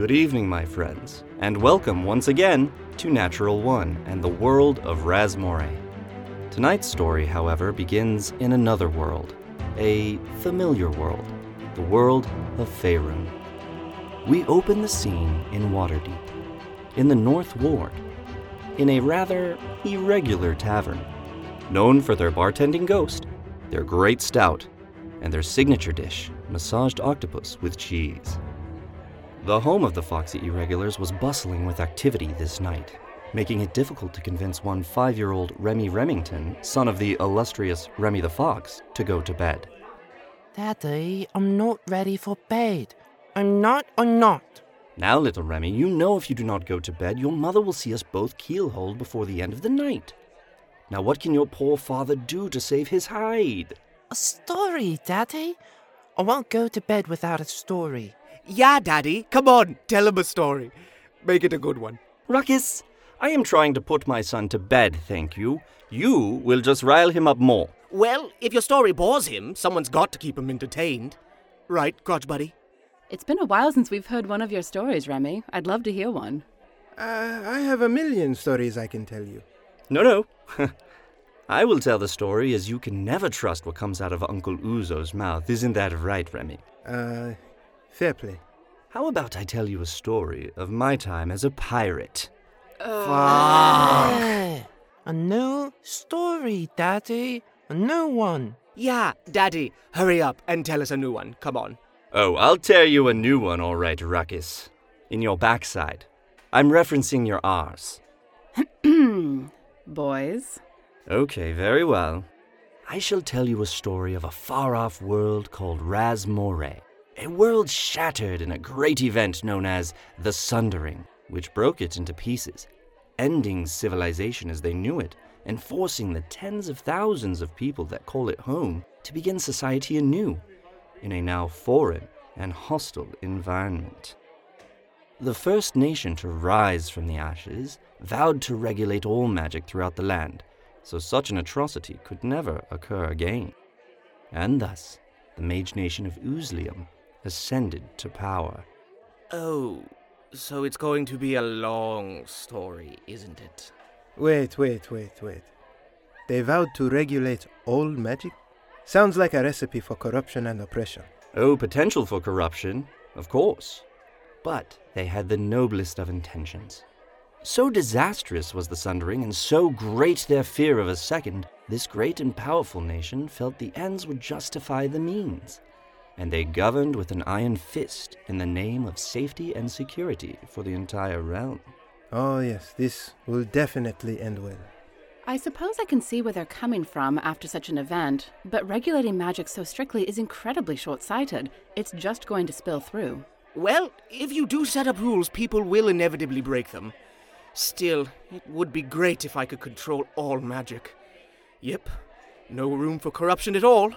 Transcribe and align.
Good 0.00 0.12
evening, 0.12 0.48
my 0.48 0.64
friends, 0.64 1.24
and 1.40 1.60
welcome 1.60 2.04
once 2.04 2.28
again 2.28 2.72
to 2.96 3.10
Natural 3.10 3.60
One 3.60 4.02
and 4.06 4.24
the 4.24 4.28
world 4.28 4.78
of 4.78 5.04
Rasmore. 5.04 5.68
Tonight's 6.50 6.88
story, 6.88 7.26
however, 7.26 7.70
begins 7.70 8.32
in 8.40 8.52
another 8.52 8.88
world, 8.88 9.36
a 9.76 10.16
familiar 10.38 10.88
world, 10.88 11.26
the 11.74 11.82
world 11.82 12.26
of 12.56 12.66
Faerun. 12.70 13.28
We 14.26 14.42
open 14.44 14.80
the 14.80 14.88
scene 14.88 15.44
in 15.52 15.70
Waterdeep, 15.70 16.30
in 16.96 17.08
the 17.08 17.14
North 17.14 17.54
Ward, 17.56 17.92
in 18.78 18.88
a 18.88 19.00
rather 19.00 19.58
irregular 19.84 20.54
tavern, 20.54 21.04
known 21.70 22.00
for 22.00 22.14
their 22.14 22.32
bartending 22.32 22.86
ghost, 22.86 23.26
their 23.68 23.84
great 23.84 24.22
stout, 24.22 24.66
and 25.20 25.30
their 25.30 25.42
signature 25.42 25.92
dish, 25.92 26.30
massaged 26.48 27.00
octopus 27.00 27.58
with 27.60 27.76
cheese. 27.76 28.38
The 29.50 29.58
home 29.58 29.82
of 29.82 29.94
the 29.94 30.02
Foxy 30.02 30.38
Irregulars 30.46 31.00
was 31.00 31.10
bustling 31.10 31.66
with 31.66 31.80
activity 31.80 32.28
this 32.38 32.60
night, 32.60 32.96
making 33.34 33.62
it 33.62 33.74
difficult 33.74 34.14
to 34.14 34.20
convince 34.20 34.62
one 34.62 34.84
five 34.84 35.18
year 35.18 35.32
old 35.32 35.52
Remy 35.58 35.88
Remington, 35.88 36.56
son 36.60 36.86
of 36.86 37.00
the 37.00 37.16
illustrious 37.18 37.88
Remy 37.98 38.20
the 38.20 38.30
Fox, 38.30 38.80
to 38.94 39.02
go 39.02 39.20
to 39.20 39.34
bed. 39.34 39.68
Daddy, 40.54 41.26
I'm 41.34 41.56
not 41.56 41.80
ready 41.88 42.16
for 42.16 42.36
bed. 42.48 42.94
I'm 43.34 43.60
not 43.60 43.86
I'm 43.98 44.20
not. 44.20 44.62
Now, 44.96 45.18
little 45.18 45.42
Remy, 45.42 45.72
you 45.72 45.88
know 45.88 46.16
if 46.16 46.30
you 46.30 46.36
do 46.36 46.44
not 46.44 46.64
go 46.64 46.78
to 46.78 46.92
bed, 46.92 47.18
your 47.18 47.32
mother 47.32 47.60
will 47.60 47.72
see 47.72 47.92
us 47.92 48.04
both 48.04 48.38
keelholed 48.38 48.98
before 48.98 49.26
the 49.26 49.42
end 49.42 49.52
of 49.52 49.62
the 49.62 49.68
night. 49.68 50.12
Now, 50.90 51.02
what 51.02 51.18
can 51.18 51.34
your 51.34 51.48
poor 51.48 51.76
father 51.76 52.14
do 52.14 52.48
to 52.50 52.60
save 52.60 52.86
his 52.86 53.06
hide? 53.06 53.74
A 54.12 54.14
story, 54.14 55.00
Daddy. 55.04 55.56
I 56.16 56.22
won't 56.22 56.50
go 56.50 56.68
to 56.68 56.80
bed 56.80 57.08
without 57.08 57.40
a 57.40 57.44
story. 57.44 58.14
Yeah, 58.46 58.80
Daddy. 58.80 59.26
Come 59.30 59.48
on, 59.48 59.76
tell 59.86 60.06
him 60.08 60.18
a 60.18 60.24
story. 60.24 60.70
Make 61.24 61.44
it 61.44 61.52
a 61.52 61.58
good 61.58 61.78
one. 61.78 61.98
Ruckus, 62.28 62.82
I 63.20 63.30
am 63.30 63.44
trying 63.44 63.74
to 63.74 63.80
put 63.80 64.08
my 64.08 64.20
son 64.20 64.48
to 64.50 64.58
bed, 64.58 64.96
thank 65.06 65.36
you. 65.36 65.60
You 65.90 66.18
will 66.18 66.60
just 66.60 66.82
rile 66.82 67.10
him 67.10 67.26
up 67.26 67.38
more. 67.38 67.68
Well, 67.90 68.30
if 68.40 68.52
your 68.52 68.62
story 68.62 68.92
bores 68.92 69.26
him, 69.26 69.54
someone's 69.54 69.88
got 69.88 70.12
to 70.12 70.18
keep 70.18 70.38
him 70.38 70.48
entertained. 70.48 71.16
Right, 71.68 72.02
Crotch 72.04 72.26
Buddy? 72.26 72.54
It's 73.10 73.24
been 73.24 73.40
a 73.40 73.44
while 73.44 73.72
since 73.72 73.90
we've 73.90 74.06
heard 74.06 74.26
one 74.26 74.40
of 74.40 74.52
your 74.52 74.62
stories, 74.62 75.08
Remy. 75.08 75.42
I'd 75.52 75.66
love 75.66 75.82
to 75.82 75.92
hear 75.92 76.10
one. 76.10 76.44
Uh, 76.96 77.42
I 77.44 77.60
have 77.60 77.82
a 77.82 77.88
million 77.88 78.34
stories 78.34 78.78
I 78.78 78.86
can 78.86 79.04
tell 79.04 79.24
you. 79.24 79.42
No, 79.88 80.02
no. 80.02 80.70
I 81.48 81.64
will 81.64 81.80
tell 81.80 81.98
the 81.98 82.06
story 82.06 82.54
as 82.54 82.68
you 82.68 82.78
can 82.78 83.04
never 83.04 83.28
trust 83.28 83.66
what 83.66 83.74
comes 83.74 84.00
out 84.00 84.12
of 84.12 84.22
Uncle 84.22 84.56
Uzo's 84.58 85.12
mouth. 85.12 85.50
Isn't 85.50 85.72
that 85.72 85.98
right, 85.98 86.32
Remy? 86.32 86.58
Uh, 86.86 87.32
fair 87.90 88.14
play. 88.14 88.40
How 88.90 89.06
about 89.06 89.36
I 89.36 89.44
tell 89.44 89.68
you 89.68 89.80
a 89.82 89.86
story 89.86 90.50
of 90.56 90.70
my 90.70 90.96
time 90.96 91.30
as 91.30 91.44
a 91.44 91.50
pirate? 91.50 92.30
Ah, 92.80 94.66
a 95.04 95.12
new 95.12 95.72
story, 95.82 96.68
Daddy. 96.76 97.42
A 97.68 97.74
new 97.74 98.06
one. 98.08 98.56
Yeah, 98.74 99.12
Daddy. 99.30 99.72
Hurry 99.92 100.22
up 100.22 100.40
and 100.48 100.64
tell 100.64 100.82
us 100.82 100.90
a 100.90 100.96
new 100.96 101.12
one. 101.12 101.36
Come 101.40 101.56
on. 101.56 101.78
Oh, 102.12 102.34
I'll 102.36 102.56
tell 102.56 102.84
you 102.84 103.06
a 103.08 103.14
new 103.14 103.38
one, 103.38 103.60
all 103.60 103.76
right, 103.76 104.00
Ruckus. 104.00 104.70
In 105.10 105.22
your 105.22 105.38
backside. 105.38 106.06
I'm 106.52 106.70
referencing 106.70 107.26
your 107.26 107.40
R's. 107.44 108.00
Boys. 109.86 110.58
Okay, 111.08 111.52
very 111.52 111.84
well. 111.84 112.24
I 112.88 112.98
shall 112.98 113.22
tell 113.22 113.48
you 113.48 113.62
a 113.62 113.66
story 113.66 114.14
of 114.14 114.24
a 114.24 114.30
far 114.30 114.74
off 114.74 115.00
world 115.00 115.52
called 115.52 115.80
Rasmore, 115.80 116.82
a 117.22 117.28
world 117.28 117.68
shattered 117.68 118.40
in 118.40 118.52
a 118.52 118.58
great 118.58 119.02
event 119.02 119.44
known 119.44 119.66
as 119.66 119.92
the 120.20 120.32
Sundering, 120.32 121.04
which 121.28 121.52
broke 121.52 121.82
it 121.82 121.98
into 121.98 122.14
pieces, 122.14 122.66
ending 123.18 123.66
civilization 123.66 124.48
as 124.48 124.62
they 124.62 124.72
knew 124.72 125.00
it, 125.00 125.16
and 125.44 125.62
forcing 125.62 126.14
the 126.14 126.22
tens 126.22 126.70
of 126.70 126.78
thousands 126.78 127.42
of 127.42 127.54
people 127.54 127.84
that 127.84 128.06
call 128.06 128.30
it 128.30 128.40
home 128.40 128.82
to 129.02 129.12
begin 129.12 129.38
society 129.38 129.98
anew, 129.98 130.40
in 131.02 131.12
a 131.12 131.20
now 131.20 131.46
foreign 131.46 132.08
and 132.36 132.54
hostile 132.54 133.08
environment. 133.20 134.16
The 135.20 135.34
first 135.34 135.76
nation 135.76 136.16
to 136.16 136.28
rise 136.28 136.88
from 136.88 137.06
the 137.06 137.18
ashes 137.18 137.78
vowed 138.00 138.40
to 138.42 138.56
regulate 138.56 139.04
all 139.04 139.28
magic 139.28 139.66
throughout 139.66 139.96
the 139.96 140.02
land, 140.02 140.42
so 140.82 140.98
such 140.98 141.28
an 141.28 141.36
atrocity 141.36 142.00
could 142.02 142.24
never 142.24 142.64
occur 142.70 143.04
again. 143.04 143.52
And 144.32 144.58
thus, 144.58 144.98
the 145.36 145.42
mage 145.42 145.76
nation 145.76 146.06
of 146.06 146.18
Uzlium 146.22 146.86
ascended 147.24 147.82
to 147.98 148.08
power. 148.08 148.64
Oh, 149.32 149.82
so 150.32 150.64
it's 150.64 150.76
going 150.76 151.04
to 151.06 151.18
be 151.18 151.34
a 151.34 151.42
long 151.42 152.26
story, 152.26 152.98
isn't 153.06 153.40
it? 153.40 153.72
Wait, 154.16 154.58
wait, 154.58 154.90
wait, 154.90 155.22
wait. 155.22 155.42
They 156.28 156.40
vowed 156.42 156.68
to 156.74 156.88
regulate 156.88 157.46
all 157.66 157.88
magic? 157.88 158.32
Sounds 158.84 159.16
like 159.16 159.34
a 159.34 159.42
recipe 159.42 159.80
for 159.80 159.96
corruption 159.96 160.46
and 160.46 160.60
oppression. 160.60 161.02
Oh, 161.34 161.56
potential 161.56 162.06
for 162.06 162.20
corruption, 162.20 162.86
of 163.16 163.28
course. 163.28 163.82
But 164.42 164.78
they 164.94 165.06
had 165.06 165.28
the 165.28 165.36
noblest 165.36 165.98
of 165.98 166.08
intentions. 166.08 166.84
So 167.42 167.70
disastrous 167.70 168.52
was 168.52 168.68
the 168.68 168.76
sundering, 168.76 169.22
and 169.22 169.34
so 169.34 169.70
great 169.70 170.26
their 170.28 170.44
fear 170.44 170.78
of 170.78 170.88
a 170.88 170.96
second, 170.96 171.48
this 171.68 171.86
great 171.86 172.20
and 172.20 172.36
powerful 172.36 172.80
nation 172.80 173.28
felt 173.28 173.58
the 173.58 173.72
ends 173.74 174.06
would 174.06 174.20
justify 174.20 174.86
the 174.86 175.00
means. 175.00 175.60
And 176.18 176.32
they 176.32 176.44
governed 176.44 176.96
with 176.96 177.10
an 177.10 177.22
iron 177.26 177.56
fist 177.56 178.16
in 178.26 178.38
the 178.38 178.46
name 178.46 178.86
of 178.86 178.98
safety 178.98 179.54
and 179.54 179.70
security 179.70 180.38
for 180.46 180.62
the 180.62 180.74
entire 180.74 181.22
realm. 181.22 181.60
Oh, 182.12 182.40
yes, 182.40 182.74
this 182.76 183.12
will 183.26 183.44
definitely 183.44 184.20
end 184.20 184.38
well. 184.42 184.58
I 185.26 185.36
suppose 185.36 185.76
I 185.80 185.84
can 185.84 186.00
see 186.00 186.22
where 186.22 186.32
they're 186.32 186.44
coming 186.44 186.82
from 186.82 187.18
after 187.22 187.46
such 187.46 187.68
an 187.68 187.78
event, 187.78 188.30
but 188.44 188.68
regulating 188.68 189.16
magic 189.16 189.48
so 189.48 189.62
strictly 189.62 190.02
is 190.08 190.18
incredibly 190.18 190.76
short 190.76 191.02
sighted. 191.02 191.50
It's 191.76 191.92
just 191.92 192.26
going 192.26 192.46
to 192.48 192.52
spill 192.52 192.80
through. 192.80 193.24
Well, 193.54 193.92
if 194.10 194.32
you 194.32 194.46
do 194.46 194.64
set 194.64 194.88
up 194.88 194.98
rules, 195.00 195.28
people 195.28 195.62
will 195.62 195.88
inevitably 195.88 196.40
break 196.40 196.70
them. 196.70 196.92
Still, 197.52 198.08
it 198.32 198.42
would 198.48 198.72
be 198.72 198.82
great 198.82 199.24
if 199.24 199.36
I 199.36 199.44
could 199.44 199.60
control 199.60 200.06
all 200.16 200.40
magic. 200.40 200.94
Yep, 201.60 201.90
no 202.48 202.72
room 202.72 202.98
for 202.98 203.10
corruption 203.10 203.54
at 203.54 203.64
all. 203.64 203.92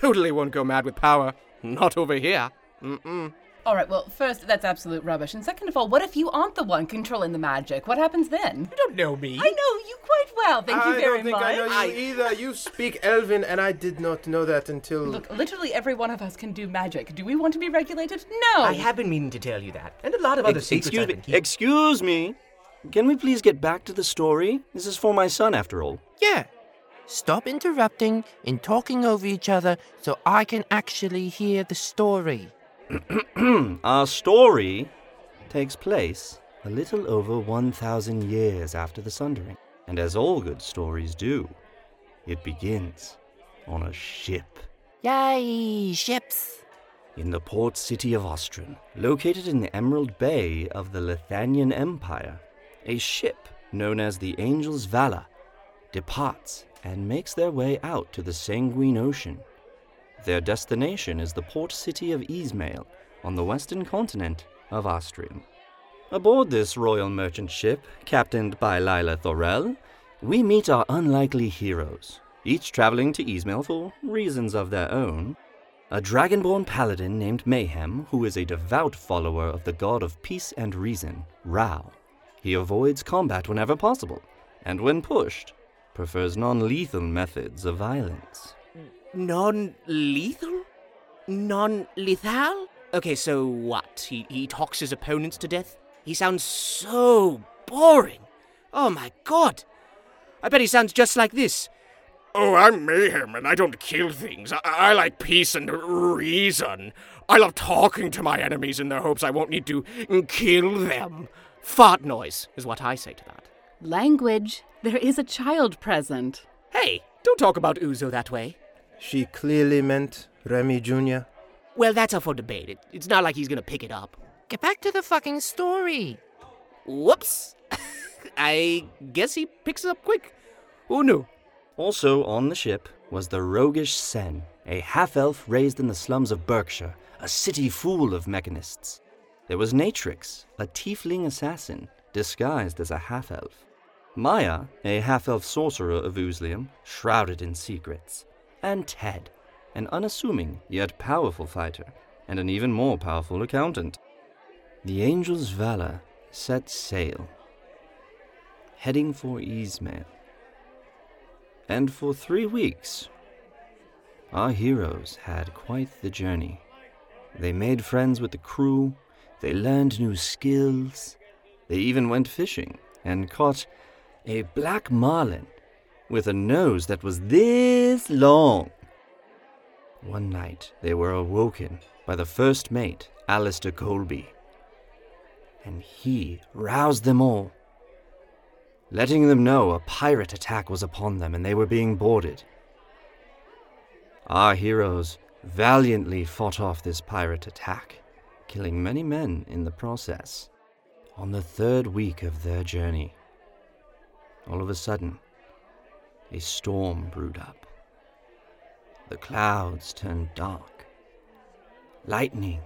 Totally 0.00 0.30
won't 0.32 0.52
go 0.52 0.64
mad 0.64 0.84
with 0.84 0.94
power. 0.96 1.34
Not 1.62 1.96
over 1.96 2.14
here. 2.14 2.50
Mm-mm. 2.82 3.32
All 3.66 3.76
right, 3.76 3.88
well, 3.88 4.08
first, 4.08 4.46
that's 4.46 4.64
absolute 4.64 5.04
rubbish. 5.04 5.34
And 5.34 5.44
second 5.44 5.68
of 5.68 5.76
all, 5.76 5.86
what 5.86 6.00
if 6.00 6.16
you 6.16 6.30
aren't 6.30 6.54
the 6.54 6.62
one 6.64 6.86
controlling 6.86 7.32
the 7.32 7.38
magic? 7.38 7.86
What 7.86 7.98
happens 7.98 8.30
then? 8.30 8.68
You 8.70 8.76
don't 8.76 8.96
know 8.96 9.16
me. 9.16 9.34
I 9.38 9.50
know 9.50 9.88
you 9.88 9.96
quite 10.02 10.32
well. 10.36 10.62
Thank 10.62 10.82
you 10.86 10.94
very 10.94 10.94
much. 10.94 11.02
I 11.02 11.12
don't 11.12 11.24
think 11.24 11.32
much. 11.36 11.42
I 11.44 11.56
know 11.56 11.64
you 11.66 11.72
I- 11.72 12.10
either. 12.28 12.32
You 12.40 12.54
speak 12.54 12.98
Elven, 13.02 13.44
and 13.44 13.60
I 13.60 13.72
did 13.72 14.00
not 14.00 14.26
know 14.26 14.46
that 14.46 14.70
until. 14.70 15.02
Look, 15.02 15.28
literally 15.30 15.74
every 15.74 15.92
one 15.92 16.10
of 16.10 16.22
us 16.22 16.36
can 16.36 16.52
do 16.52 16.66
magic. 16.68 17.14
Do 17.14 17.22
we 17.24 17.36
want 17.36 17.52
to 17.52 17.58
be 17.58 17.68
regulated? 17.68 18.24
No. 18.56 18.62
I 18.62 18.72
have 18.72 18.96
been 18.96 19.10
meaning 19.10 19.30
to 19.30 19.38
tell 19.38 19.62
you 19.62 19.72
that, 19.72 19.92
and 20.04 20.14
a 20.14 20.22
lot 20.22 20.38
of 20.38 20.46
other 20.46 20.56
Ex- 20.58 20.66
secrets 20.68 20.86
excuse 20.88 21.06
me. 21.08 21.14
keeping. 21.16 21.34
Excuse 21.34 22.02
me. 22.02 22.34
Can 22.92 23.06
we 23.06 23.14
please 23.14 23.42
get 23.42 23.60
back 23.60 23.84
to 23.84 23.92
the 23.92 24.02
story? 24.02 24.60
This 24.72 24.86
is 24.86 24.96
for 24.96 25.12
my 25.12 25.26
son, 25.26 25.52
after 25.54 25.82
all. 25.82 26.00
Yeah. 26.22 26.44
Stop 27.10 27.48
interrupting 27.48 28.22
and 28.46 28.62
talking 28.62 29.04
over 29.04 29.26
each 29.26 29.48
other 29.48 29.76
so 30.00 30.16
I 30.24 30.44
can 30.44 30.64
actually 30.70 31.28
hear 31.28 31.64
the 31.64 31.74
story. 31.74 32.52
Our 33.82 34.06
story 34.06 34.88
takes 35.48 35.74
place 35.74 36.38
a 36.64 36.70
little 36.70 37.10
over 37.10 37.36
1,000 37.36 38.30
years 38.30 38.76
after 38.76 39.02
the 39.02 39.10
Sundering. 39.10 39.56
And 39.88 39.98
as 39.98 40.14
all 40.14 40.40
good 40.40 40.62
stories 40.62 41.16
do, 41.16 41.48
it 42.28 42.44
begins 42.44 43.16
on 43.66 43.82
a 43.82 43.92
ship. 43.92 44.60
Yay, 45.02 45.92
ships! 45.92 46.58
in 47.16 47.30
the 47.32 47.40
port 47.40 47.76
city 47.76 48.14
of 48.14 48.22
Ostrin, 48.22 48.76
located 48.94 49.48
in 49.48 49.60
the 49.60 49.74
Emerald 49.74 50.16
Bay 50.18 50.68
of 50.68 50.92
the 50.92 51.00
Lithanian 51.00 51.72
Empire, 51.72 52.38
a 52.86 52.98
ship 52.98 53.48
known 53.72 53.98
as 53.98 54.16
the 54.16 54.38
Angel's 54.38 54.84
Valor 54.84 55.26
departs 55.90 56.66
and 56.84 57.08
makes 57.08 57.34
their 57.34 57.50
way 57.50 57.78
out 57.82 58.12
to 58.12 58.22
the 58.22 58.32
Sanguine 58.32 58.98
Ocean. 58.98 59.38
Their 60.24 60.40
destination 60.40 61.20
is 61.20 61.32
the 61.32 61.42
port 61.42 61.72
city 61.72 62.12
of 62.12 62.28
Ismail 62.28 62.86
on 63.24 63.34
the 63.34 63.44
western 63.44 63.84
continent 63.84 64.46
of 64.70 64.86
Austrian. 64.86 65.42
Aboard 66.10 66.50
this 66.50 66.76
royal 66.76 67.08
merchant 67.08 67.50
ship, 67.50 67.86
captained 68.04 68.58
by 68.58 68.78
Lila 68.78 69.16
Thorell, 69.16 69.76
we 70.22 70.42
meet 70.42 70.68
our 70.68 70.84
unlikely 70.88 71.48
heroes, 71.48 72.20
each 72.44 72.72
traveling 72.72 73.12
to 73.14 73.32
Ismail 73.32 73.62
for 73.62 73.92
reasons 74.02 74.54
of 74.54 74.70
their 74.70 74.90
own. 74.92 75.36
A 75.90 76.00
dragonborn 76.00 76.66
paladin 76.66 77.18
named 77.18 77.46
Mayhem, 77.46 78.06
who 78.10 78.24
is 78.24 78.36
a 78.36 78.44
devout 78.44 78.94
follower 78.94 79.46
of 79.46 79.64
the 79.64 79.72
god 79.72 80.02
of 80.02 80.20
peace 80.22 80.52
and 80.56 80.74
reason, 80.74 81.24
Rao. 81.44 81.90
He 82.42 82.54
avoids 82.54 83.02
combat 83.02 83.48
whenever 83.48 83.76
possible, 83.76 84.22
and 84.64 84.80
when 84.80 85.02
pushed, 85.02 85.52
prefers 85.94 86.36
non 86.36 86.66
lethal 86.66 87.00
methods 87.00 87.64
of 87.64 87.76
violence. 87.76 88.54
Non 89.14 89.74
lethal? 89.86 90.62
Non 91.26 91.86
lethal? 91.96 92.66
Okay, 92.92 93.14
so 93.14 93.46
what? 93.46 94.06
He, 94.08 94.26
he 94.28 94.46
talks 94.46 94.80
his 94.80 94.92
opponents 94.92 95.36
to 95.38 95.48
death? 95.48 95.76
He 96.04 96.14
sounds 96.14 96.42
so 96.42 97.42
boring. 97.66 98.20
Oh 98.72 98.90
my 98.90 99.12
god. 99.24 99.64
I 100.42 100.48
bet 100.48 100.60
he 100.60 100.66
sounds 100.66 100.92
just 100.92 101.16
like 101.16 101.32
this. 101.32 101.68
Oh, 102.34 102.54
I'm 102.54 102.86
Mayhem, 102.86 103.34
and 103.34 103.46
I 103.46 103.56
don't 103.56 103.80
kill 103.80 104.10
things. 104.10 104.52
I, 104.52 104.60
I 104.64 104.92
like 104.92 105.18
peace 105.18 105.54
and 105.56 105.70
reason. 105.70 106.92
I 107.28 107.38
love 107.38 107.54
talking 107.56 108.10
to 108.12 108.22
my 108.22 108.40
enemies 108.40 108.78
in 108.78 108.88
the 108.88 109.00
hopes 109.00 109.22
I 109.22 109.30
won't 109.30 109.50
need 109.50 109.66
to 109.66 109.84
kill 110.28 110.78
them. 110.78 111.28
Fart 111.60 112.04
noise 112.04 112.48
is 112.56 112.64
what 112.64 112.80
I 112.82 112.94
say 112.94 113.12
to 113.12 113.24
that. 113.24 113.44
Language. 113.82 114.62
There 114.82 114.98
is 114.98 115.18
a 115.18 115.24
child 115.24 115.80
present. 115.80 116.44
Hey, 116.70 117.02
don't 117.22 117.38
talk 117.38 117.56
about 117.56 117.76
Uzo 117.76 118.10
that 118.10 118.30
way. 118.30 118.56
She 118.98 119.24
clearly 119.24 119.80
meant 119.80 120.28
Remy 120.44 120.80
Jr. 120.80 121.20
Well, 121.76 121.94
that's 121.94 122.12
up 122.12 122.24
for 122.24 122.34
debate. 122.34 122.68
It, 122.68 122.78
it's 122.92 123.08
not 123.08 123.24
like 123.24 123.36
he's 123.36 123.48
gonna 123.48 123.62
pick 123.62 123.82
it 123.82 123.90
up. 123.90 124.18
Get 124.50 124.60
back 124.60 124.82
to 124.82 124.92
the 124.92 125.02
fucking 125.02 125.40
story. 125.40 126.18
Whoops. 126.86 127.56
I 128.36 128.84
guess 129.14 129.32
he 129.32 129.46
picks 129.46 129.84
it 129.84 129.90
up 129.90 130.04
quick. 130.04 130.34
Who 130.88 131.02
knew? 131.02 131.26
Also 131.78 132.22
on 132.24 132.50
the 132.50 132.54
ship 132.54 132.86
was 133.10 133.28
the 133.28 133.40
roguish 133.40 133.94
Sen, 133.94 134.42
a 134.66 134.80
half 134.80 135.16
elf 135.16 135.42
raised 135.48 135.80
in 135.80 135.86
the 135.86 135.94
slums 135.94 136.30
of 136.30 136.46
Berkshire, 136.46 136.94
a 137.20 137.28
city 137.28 137.70
full 137.70 138.14
of 138.14 138.26
mechanists. 138.26 139.00
There 139.48 139.56
was 139.56 139.72
Natrix, 139.72 140.44
a 140.58 140.66
tiefling 140.66 141.24
assassin, 141.24 141.88
disguised 142.12 142.78
as 142.78 142.90
a 142.90 142.98
half 142.98 143.32
elf. 143.32 143.64
Maya, 144.16 144.62
a 144.84 145.00
half 145.00 145.28
elf 145.28 145.44
sorcerer 145.44 145.94
of 145.94 146.14
Uzlium, 146.14 146.68
shrouded 146.82 147.42
in 147.42 147.54
secrets. 147.54 148.24
And 148.62 148.86
Ted, 148.86 149.30
an 149.74 149.88
unassuming 149.92 150.60
yet 150.68 150.98
powerful 150.98 151.46
fighter, 151.46 151.92
and 152.28 152.38
an 152.38 152.48
even 152.48 152.72
more 152.72 152.98
powerful 152.98 153.42
accountant. 153.42 153.98
The 154.84 155.04
Angel's 155.04 155.50
Valor 155.50 156.00
set 156.30 156.68
sail, 156.68 157.28
heading 158.76 159.12
for 159.12 159.40
Ismail. 159.40 160.04
And 161.68 161.92
for 161.92 162.12
three 162.12 162.46
weeks, 162.46 163.08
our 164.32 164.50
heroes 164.50 165.18
had 165.22 165.54
quite 165.54 166.02
the 166.02 166.10
journey. 166.10 166.60
They 167.38 167.52
made 167.52 167.84
friends 167.84 168.20
with 168.20 168.32
the 168.32 168.38
crew, 168.38 168.94
they 169.40 169.52
learned 169.52 170.00
new 170.00 170.16
skills, 170.16 171.16
they 171.68 171.76
even 171.76 172.08
went 172.08 172.26
fishing 172.26 172.78
and 173.04 173.30
caught 173.30 173.66
a 174.26 174.42
black 174.42 174.90
marlin 174.90 175.46
with 176.08 176.26
a 176.26 176.32
nose 176.32 176.86
that 176.86 177.02
was 177.02 177.20
this 177.20 178.10
long. 178.10 178.70
One 180.02 180.30
night 180.30 180.72
they 180.82 180.94
were 180.94 181.12
awoken 181.12 181.78
by 182.06 182.16
the 182.16 182.26
first 182.26 182.70
mate, 182.70 183.08
Alistair 183.28 183.72
Colby, 183.72 184.28
and 185.64 185.82
he 185.82 186.40
roused 186.54 187.04
them 187.04 187.20
all, 187.20 187.52
letting 188.90 189.28
them 189.28 189.44
know 189.44 189.70
a 189.70 189.80
pirate 189.80 190.32
attack 190.32 190.68
was 190.68 190.82
upon 190.82 191.18
them 191.18 191.34
and 191.34 191.44
they 191.44 191.54
were 191.54 191.66
being 191.66 191.96
boarded. 191.96 192.42
Our 194.26 194.54
heroes 194.54 195.18
valiantly 195.44 196.24
fought 196.24 196.60
off 196.60 196.82
this 196.82 197.00
pirate 197.00 197.46
attack, 197.46 198.00
killing 198.48 198.82
many 198.82 199.02
men 199.02 199.44
in 199.48 199.64
the 199.64 199.70
process. 199.70 200.48
On 201.16 201.30
the 201.30 201.42
third 201.42 201.86
week 201.86 202.22
of 202.22 202.42
their 202.42 202.64
journey, 202.64 203.14
all 204.48 204.62
of 204.62 204.70
a 204.70 204.74
sudden, 204.74 205.18
a 206.32 206.38
storm 206.38 207.10
brewed 207.12 207.38
up. 207.38 207.66
The 209.08 209.16
clouds 209.16 209.92
turned 209.92 210.30
dark. 210.34 210.86
Lightning 212.06 212.60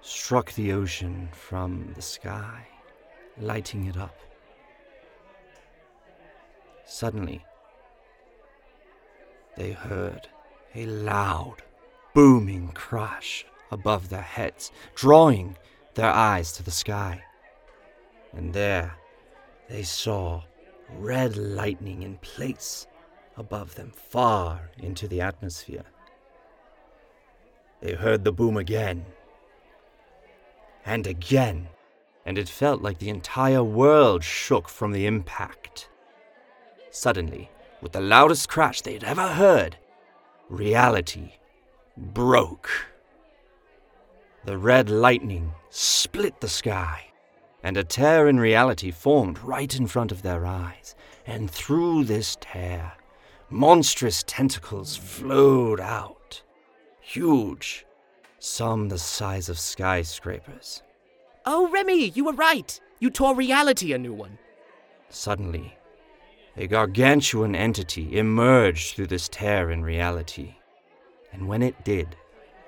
struck 0.00 0.52
the 0.52 0.72
ocean 0.72 1.28
from 1.32 1.92
the 1.94 2.02
sky, 2.02 2.66
lighting 3.38 3.86
it 3.86 3.96
up. 3.96 4.16
Suddenly, 6.84 7.44
they 9.56 9.72
heard 9.72 10.28
a 10.74 10.86
loud, 10.86 11.56
booming 12.14 12.68
crash 12.74 13.44
above 13.70 14.08
their 14.08 14.22
heads, 14.22 14.70
drawing 14.94 15.56
their 15.94 16.10
eyes 16.10 16.52
to 16.52 16.62
the 16.62 16.70
sky. 16.70 17.22
And 18.32 18.52
there 18.52 18.94
they 19.68 19.82
saw 19.82 20.42
red 20.90 21.36
lightning 21.36 22.02
in 22.02 22.16
place 22.18 22.86
above 23.36 23.74
them, 23.74 23.92
far 23.94 24.70
into 24.78 25.08
the 25.08 25.20
atmosphere. 25.20 25.84
They 27.80 27.94
heard 27.94 28.24
the 28.24 28.32
boom 28.32 28.56
again, 28.56 29.06
and 30.84 31.06
again, 31.06 31.68
and 32.24 32.38
it 32.38 32.48
felt 32.48 32.82
like 32.82 32.98
the 32.98 33.08
entire 33.08 33.64
world 33.64 34.22
shook 34.22 34.68
from 34.68 34.92
the 34.92 35.06
impact. 35.06 35.88
Suddenly, 36.90 37.50
with 37.80 37.92
the 37.92 38.00
loudest 38.00 38.48
crash 38.48 38.82
they 38.82 38.92
had 38.92 39.04
ever 39.04 39.28
heard, 39.28 39.76
reality 40.48 41.32
broke. 41.96 42.70
The 44.44 44.58
red 44.58 44.90
lightning 44.90 45.52
split 45.70 46.40
the 46.40 46.48
sky, 46.48 47.11
and 47.62 47.76
a 47.76 47.84
tear 47.84 48.28
in 48.28 48.40
reality 48.40 48.90
formed 48.90 49.38
right 49.38 49.74
in 49.76 49.86
front 49.86 50.10
of 50.10 50.22
their 50.22 50.44
eyes. 50.46 50.94
And 51.26 51.50
through 51.50 52.04
this 52.04 52.36
tear, 52.40 52.92
monstrous 53.48 54.24
tentacles 54.26 54.96
flowed 54.96 55.80
out, 55.80 56.42
huge, 57.00 57.86
some 58.38 58.88
the 58.88 58.98
size 58.98 59.48
of 59.48 59.58
skyscrapers. 59.58 60.82
Oh, 61.46 61.68
Remy, 61.70 62.10
you 62.10 62.24
were 62.24 62.32
right. 62.32 62.80
You 62.98 63.10
tore 63.10 63.36
reality 63.36 63.92
a 63.92 63.98
new 63.98 64.12
one. 64.12 64.38
Suddenly, 65.08 65.76
a 66.56 66.66
gargantuan 66.66 67.54
entity 67.54 68.18
emerged 68.18 68.94
through 68.94 69.08
this 69.08 69.28
tear 69.28 69.70
in 69.70 69.82
reality. 69.82 70.56
And 71.32 71.48
when 71.48 71.62
it 71.62 71.84
did, 71.84 72.16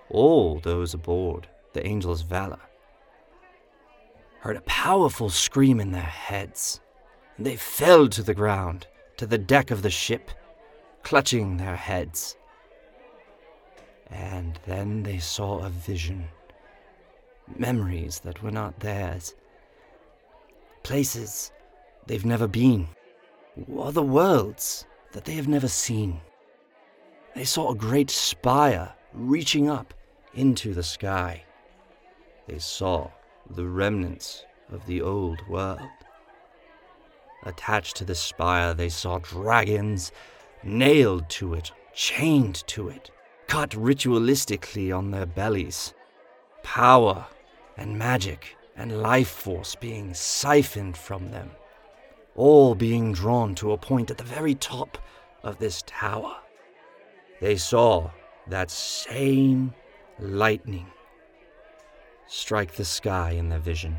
all 0.09 0.61
those 0.61 0.95
aboard 0.95 1.49
the 1.73 1.85
Angel's 1.85 2.23
Valor 2.23 2.61
heard 4.45 4.57
a 4.59 4.63
powerful 4.63 5.31
scream 5.31 5.81
in 5.81 5.91
their 5.91 6.03
heads. 6.03 6.83
And 7.39 7.47
they 7.47 7.57
fell 7.57 8.09
to 8.09 8.23
the 8.23 8.35
ground, 8.35 8.87
to 9.17 9.25
the 9.25 9.39
deck 9.39 9.71
of 9.71 9.81
the 9.81 9.89
ship, 9.89 10.31
clutching 11.03 11.57
their 11.57 11.77
heads. 11.77 12.37
And 14.11 14.61
then 14.67 15.03
they 15.03 15.17
saw 15.17 15.61
a 15.61 15.71
vision. 15.71 16.29
Memories 17.57 18.21
that 18.21 18.43
were 18.43 18.51
not 18.51 18.81
theirs. 18.81 19.35
Places 20.83 21.51
they've 22.07 22.27
never 22.27 22.47
been. 22.47 22.89
Other 23.81 24.03
worlds 24.03 24.85
that 25.13 25.25
they 25.25 25.37
have 25.37 25.49
never 25.49 25.69
seen. 25.69 26.21
They 27.35 27.45
saw 27.45 27.71
a 27.71 27.75
great 27.75 28.11
spire 28.11 28.93
reaching 29.15 29.71
up 29.71 29.95
into 30.35 30.75
the 30.75 30.83
sky. 30.83 31.45
They 32.47 32.59
saw 32.59 33.11
the 33.51 33.67
remnants 33.67 34.45
of 34.71 34.87
the 34.87 35.03
old 35.03 35.47
world. 35.49 35.81
Attached 37.45 37.97
to 37.97 38.05
the 38.05 38.15
spire, 38.15 38.73
they 38.73 38.89
saw 38.89 39.19
dragons 39.19 40.13
nailed 40.63 41.29
to 41.29 41.55
it, 41.55 41.71
chained 41.93 42.67
to 42.67 42.89
it, 42.89 43.11
cut 43.47 43.71
ritualistically 43.71 44.97
on 44.97 45.11
their 45.11 45.27
bellies. 45.27 45.93
Power 46.63 47.27
and 47.77 47.99
magic 47.99 48.57
and 48.77 49.03
life 49.03 49.29
force 49.29 49.75
being 49.75 50.15
siphoned 50.15 50.97
from 50.97 51.31
them, 51.31 51.51
all 52.35 52.75
being 52.75 53.13
drawn 53.13 53.55
to 53.57 53.73
a 53.73 53.79
point 53.79 54.11
at 54.11 54.19
the 54.19 54.25
very 54.25 54.55
top 54.55 54.99
of 55.43 55.59
this 55.59 55.83
tower. 55.87 56.37
They 57.41 57.57
saw 57.57 58.11
that 58.49 58.71
same 58.71 59.75
lightning 60.19 60.87
strike 62.27 62.75
the 62.75 62.85
sky 62.85 63.31
in 63.31 63.49
their 63.49 63.59
vision. 63.59 63.97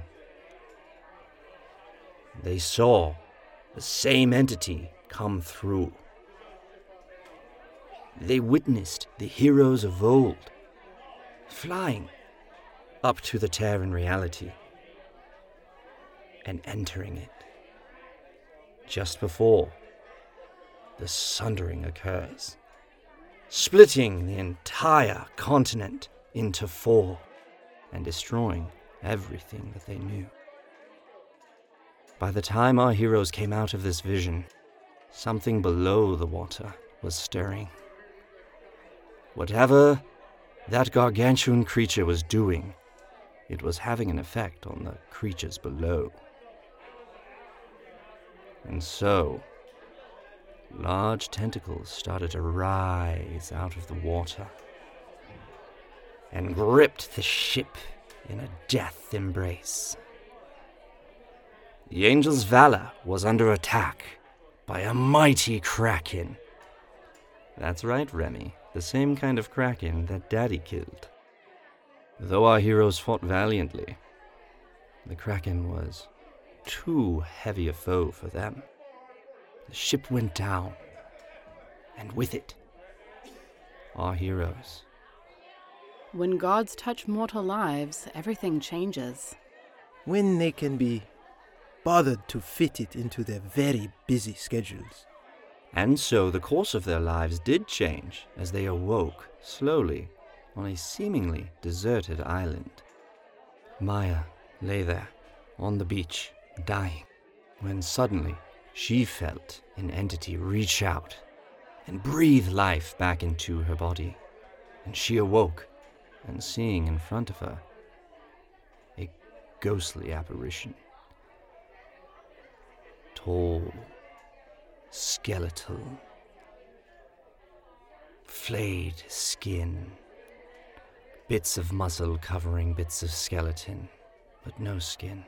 They 2.43 2.57
saw 2.57 3.15
the 3.73 3.81
same 3.81 4.33
entity 4.33 4.91
come 5.09 5.41
through. 5.41 5.93
they 8.19 8.39
witnessed 8.39 9.07
the 9.17 9.27
heroes 9.27 9.83
of 9.83 10.03
old 10.03 10.51
flying 11.47 12.09
up 13.03 13.19
to 13.21 13.37
the 13.37 13.47
tear 13.47 13.83
in 13.83 13.91
reality 13.91 14.51
and 16.45 16.61
entering 16.65 17.17
it. 17.17 17.29
Just 18.87 19.19
before 19.19 19.71
the 20.99 21.07
sundering 21.07 21.83
occurs, 21.85 22.57
splitting 23.49 24.27
the 24.27 24.37
entire 24.37 25.25
continent 25.35 26.07
into 26.33 26.67
four 26.67 27.19
and 27.93 28.03
destroying 28.03 28.67
everything 29.03 29.71
that 29.73 29.85
they 29.85 29.97
knew. 29.97 30.25
By 32.17 32.31
the 32.31 32.41
time 32.41 32.79
our 32.79 32.93
heroes 32.93 33.31
came 33.31 33.53
out 33.53 33.73
of 33.73 33.83
this 33.83 34.01
vision, 34.01 34.45
something 35.11 35.61
below 35.61 36.15
the 36.15 36.25
water 36.25 36.73
was 37.01 37.15
stirring. 37.15 37.69
Whatever 39.33 40.01
that 40.69 40.91
gargantuan 40.91 41.65
creature 41.65 42.05
was 42.05 42.23
doing, 42.23 42.73
it 43.49 43.61
was 43.61 43.77
having 43.77 44.09
an 44.09 44.17
effect 44.17 44.65
on 44.65 44.83
the 44.85 44.97
creatures 45.11 45.57
below. 45.57 46.11
And 48.67 48.81
so, 48.81 49.41
large 50.73 51.29
tentacles 51.29 51.89
started 51.89 52.31
to 52.31 52.41
rise 52.41 53.51
out 53.51 53.75
of 53.75 53.87
the 53.87 53.93
water 53.95 54.47
and 56.35 56.53
gripped 56.53 57.15
the 57.15 57.21
ship 57.21 57.77
in 58.29 58.41
a 58.41 58.49
death 58.67 59.13
embrace. 59.13 59.95
The 61.89 62.07
Angel's 62.07 62.43
Valor 62.43 62.91
was 63.05 63.23
under 63.23 63.53
attack 63.53 64.03
by 64.65 64.81
a 64.81 64.93
mighty 64.93 65.61
kraken. 65.61 66.35
That's 67.57 67.85
right, 67.85 68.13
Remy, 68.13 68.53
the 68.73 68.81
same 68.81 69.15
kind 69.15 69.39
of 69.39 69.49
kraken 69.49 70.07
that 70.07 70.29
Daddy 70.29 70.57
killed. 70.57 71.07
Though 72.19 72.43
our 72.43 72.59
heroes 72.59 72.99
fought 72.99 73.21
valiantly, 73.21 73.97
the 75.05 75.15
kraken 75.15 75.71
was 75.71 76.09
too 76.65 77.21
heavy 77.21 77.69
a 77.69 77.73
foe 77.73 78.11
for 78.11 78.27
them. 78.27 78.61
The 79.69 79.75
ship 79.75 80.11
went 80.11 80.35
down, 80.35 80.73
and 81.97 82.11
with 82.11 82.35
it, 82.35 82.55
our 83.95 84.15
heroes. 84.15 84.84
When 86.15 86.37
gods 86.37 86.77
touch 86.77 87.09
mortal 87.09 87.43
lives, 87.43 88.07
everything 88.15 88.61
changes. 88.61 89.35
When 90.05 90.37
they 90.37 90.53
can 90.53 90.77
be 90.77 91.03
bothered 91.83 92.25
to 92.29 92.39
fit 92.39 92.79
it 92.79 92.95
into 92.95 93.25
their 93.25 93.41
very 93.41 93.91
busy 94.07 94.33
schedules. 94.33 95.07
And 95.73 95.99
so 95.99 96.31
the 96.31 96.39
course 96.39 96.73
of 96.73 96.85
their 96.85 97.01
lives 97.01 97.39
did 97.39 97.67
change 97.67 98.27
as 98.37 98.53
they 98.53 98.63
awoke, 98.63 99.27
slowly, 99.41 100.07
on 100.55 100.67
a 100.67 100.77
seemingly 100.77 101.51
deserted 101.61 102.21
island. 102.21 102.81
Maya 103.81 104.19
lay 104.61 104.83
there, 104.83 105.09
on 105.59 105.77
the 105.77 105.83
beach, 105.83 106.31
dying, 106.65 107.03
when 107.59 107.81
suddenly 107.81 108.37
she 108.71 109.03
felt 109.03 109.59
an 109.75 109.91
entity 109.91 110.37
reach 110.37 110.81
out 110.81 111.13
and 111.87 112.01
breathe 112.01 112.47
life 112.47 112.97
back 112.97 113.21
into 113.21 113.63
her 113.63 113.75
body. 113.75 114.15
And 114.85 114.95
she 114.95 115.17
awoke, 115.17 115.67
and 116.27 116.43
seeing 116.43 116.87
in 116.87 116.97
front 116.97 117.29
of 117.29 117.37
her 117.37 117.57
a 118.97 119.09
ghostly 119.59 120.11
apparition. 120.11 120.73
Tall, 123.13 123.73
skeletal, 124.89 125.79
flayed 128.25 129.03
skin, 129.07 129.91
bits 131.27 131.57
of 131.57 131.71
muscle 131.73 132.17
covering 132.17 132.73
bits 132.73 133.03
of 133.03 133.11
skeleton, 133.11 133.89
but 134.43 134.59
no 134.59 134.79
skin. 134.79 135.25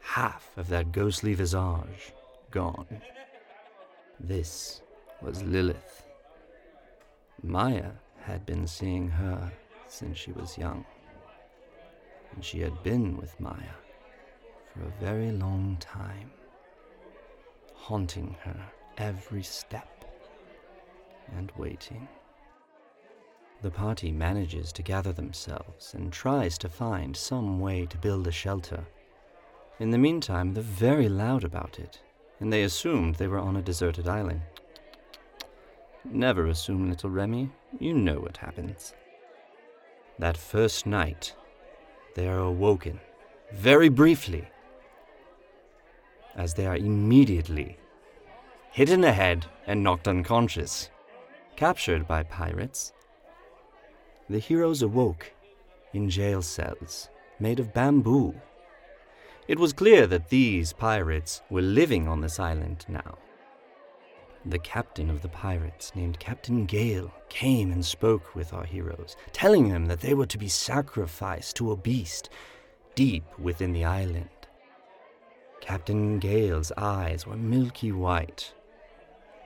Half 0.00 0.50
of 0.56 0.68
that 0.68 0.92
ghostly 0.92 1.34
visage 1.34 2.12
gone. 2.50 2.86
This 4.20 4.82
was 5.20 5.42
Lilith. 5.42 6.06
Maya 7.42 7.90
had 8.20 8.46
been 8.46 8.66
seeing 8.66 9.08
her 9.08 9.52
since 9.94 10.18
she 10.18 10.32
was 10.32 10.58
young, 10.58 10.84
and 12.34 12.44
she 12.44 12.58
had 12.60 12.82
been 12.82 13.16
with 13.16 13.38
Maya 13.38 13.76
for 14.72 14.82
a 14.82 15.00
very 15.00 15.30
long 15.30 15.76
time, 15.78 16.32
haunting 17.74 18.36
her 18.42 18.60
every 18.98 19.42
step 19.44 20.04
and 21.36 21.52
waiting. 21.56 22.08
The 23.62 23.70
party 23.70 24.10
manages 24.10 24.72
to 24.72 24.82
gather 24.82 25.12
themselves 25.12 25.94
and 25.94 26.12
tries 26.12 26.58
to 26.58 26.68
find 26.68 27.16
some 27.16 27.60
way 27.60 27.86
to 27.86 27.96
build 27.96 28.26
a 28.26 28.32
shelter. 28.32 28.84
In 29.78 29.90
the 29.90 29.98
meantime, 29.98 30.54
they're 30.54 30.62
very 30.62 31.08
loud 31.08 31.44
about 31.44 31.78
it, 31.78 32.00
and 32.40 32.52
they 32.52 32.64
assumed 32.64 33.14
they 33.14 33.28
were 33.28 33.38
on 33.38 33.56
a 33.56 33.62
deserted 33.62 34.08
island. 34.08 34.42
Never 36.04 36.46
assume, 36.48 36.90
little 36.90 37.10
Remy. 37.10 37.50
You 37.78 37.94
know 37.94 38.18
what 38.18 38.36
happens. 38.36 38.92
That 40.18 40.36
first 40.36 40.86
night, 40.86 41.34
they 42.14 42.28
are 42.28 42.38
awoken, 42.38 43.00
very 43.52 43.88
briefly, 43.88 44.48
as 46.36 46.54
they 46.54 46.66
are 46.66 46.76
immediately 46.76 47.78
hit 48.70 48.90
in 48.90 49.00
the 49.00 49.12
head 49.12 49.46
and 49.66 49.82
knocked 49.82 50.08
unconscious. 50.08 50.90
Captured 51.56 52.08
by 52.08 52.24
pirates, 52.24 52.92
the 54.28 54.40
heroes 54.40 54.82
awoke 54.82 55.32
in 55.92 56.10
jail 56.10 56.42
cells 56.42 57.08
made 57.38 57.60
of 57.60 57.72
bamboo. 57.72 58.34
It 59.46 59.58
was 59.58 59.72
clear 59.72 60.06
that 60.06 60.28
these 60.28 60.72
pirates 60.72 61.42
were 61.50 61.62
living 61.62 62.08
on 62.08 62.20
this 62.20 62.40
island 62.40 62.84
now. 62.88 63.18
The 64.46 64.58
captain 64.58 65.08
of 65.08 65.22
the 65.22 65.30
pirates, 65.30 65.94
named 65.94 66.18
Captain 66.18 66.66
Gale, 66.66 67.10
came 67.30 67.72
and 67.72 67.82
spoke 67.82 68.34
with 68.34 68.52
our 68.52 68.64
heroes, 68.64 69.16
telling 69.32 69.70
them 69.70 69.86
that 69.86 70.00
they 70.00 70.12
were 70.12 70.26
to 70.26 70.36
be 70.36 70.48
sacrificed 70.48 71.56
to 71.56 71.72
a 71.72 71.76
beast 71.76 72.28
deep 72.94 73.24
within 73.38 73.72
the 73.72 73.86
island. 73.86 74.28
Captain 75.62 76.18
Gale's 76.18 76.72
eyes 76.76 77.26
were 77.26 77.36
milky 77.36 77.90
white, 77.90 78.52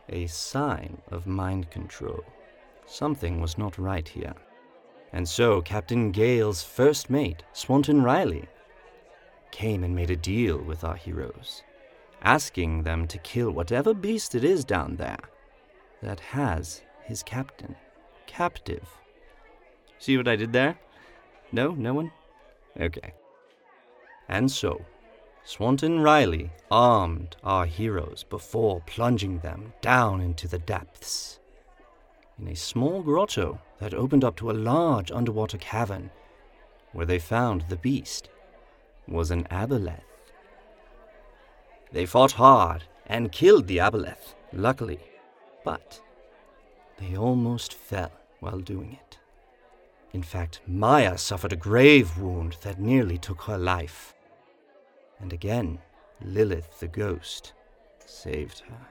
a 0.09 0.27
sign 0.27 1.01
of 1.13 1.29
mind 1.29 1.71
control. 1.71 2.25
Something 2.85 3.41
was 3.41 3.57
not 3.57 3.79
right 3.79 4.09
here. 4.09 4.35
And 5.13 5.29
so 5.29 5.61
Captain 5.63 6.11
Gale's 6.11 6.65
first 6.65 7.09
mate, 7.09 7.45
Swanton 7.53 8.03
Riley, 8.03 8.49
came 9.53 9.85
and 9.85 9.95
made 9.95 10.11
a 10.11 10.17
deal 10.17 10.59
with 10.59 10.83
our 10.83 10.97
heroes 10.97 11.63
asking 12.23 12.83
them 12.83 13.07
to 13.07 13.19
kill 13.19 13.51
whatever 13.51 13.95
beast 13.95 14.35
it 14.35 14.45
is 14.45 14.65
down 14.65 14.97
there 14.97 15.21
that 16.03 16.21
has 16.21 16.83
his 17.05 17.23
captain 17.23 17.75
captive. 18.27 18.89
See 19.99 20.17
what 20.17 20.29
I 20.29 20.37
did 20.37 20.53
there? 20.53 20.79
No? 21.51 21.73
No 21.73 21.95
one? 21.95 22.13
Okay. 22.79 23.15
And 24.29 24.51
so, 24.51 24.85
Swanton 25.45 26.01
Riley 26.01 26.51
armed 26.71 27.37
our 27.43 27.65
heroes 27.65 28.25
before 28.29 28.83
plunging 28.87 29.39
them 29.39 29.73
down 29.81 30.21
into 30.21 30.47
the 30.47 30.59
depths. 30.59 31.41
In 32.39 32.49
a 32.49 32.55
small 32.55 33.03
grotto 33.03 33.59
that 33.79 33.95
opened 33.95 34.25
up 34.25 34.37
to 34.37 34.51
a 34.51 34.53
large 34.53 35.11
underwater 35.11 35.59
cavern, 35.59 36.11
where 36.93 37.07
they 37.07 37.19
found 37.19 37.65
the 37.69 37.77
beast 37.77 38.29
was 39.09 39.31
an 39.31 39.45
aboleth. 39.51 40.08
They 41.93 42.07
fought 42.07 42.33
hard 42.33 42.85
and 43.07 43.33
killed 43.33 43.67
the 43.67 43.79
aboleth, 43.79 44.35
luckily, 44.53 45.01
but 45.65 46.01
they 46.99 47.17
almost 47.17 47.75
fell 47.75 48.13
while 48.41 48.61
doing 48.61 48.93
it. 48.93 49.19
In 50.13 50.23
fact, 50.23 50.61
Maya 50.67 51.17
suffered 51.19 51.53
a 51.53 51.57
grave 51.57 52.19
wound 52.19 52.57
that 52.63 52.81
nearly 52.81 53.19
took 53.19 53.43
her 53.43 53.59
life. 53.59 54.15
And 55.21 55.33
again, 55.33 55.79
Lilith 56.23 56.81
the 56.81 56.89
ghost 56.89 57.53
saved 58.05 58.61
her. 58.61 58.89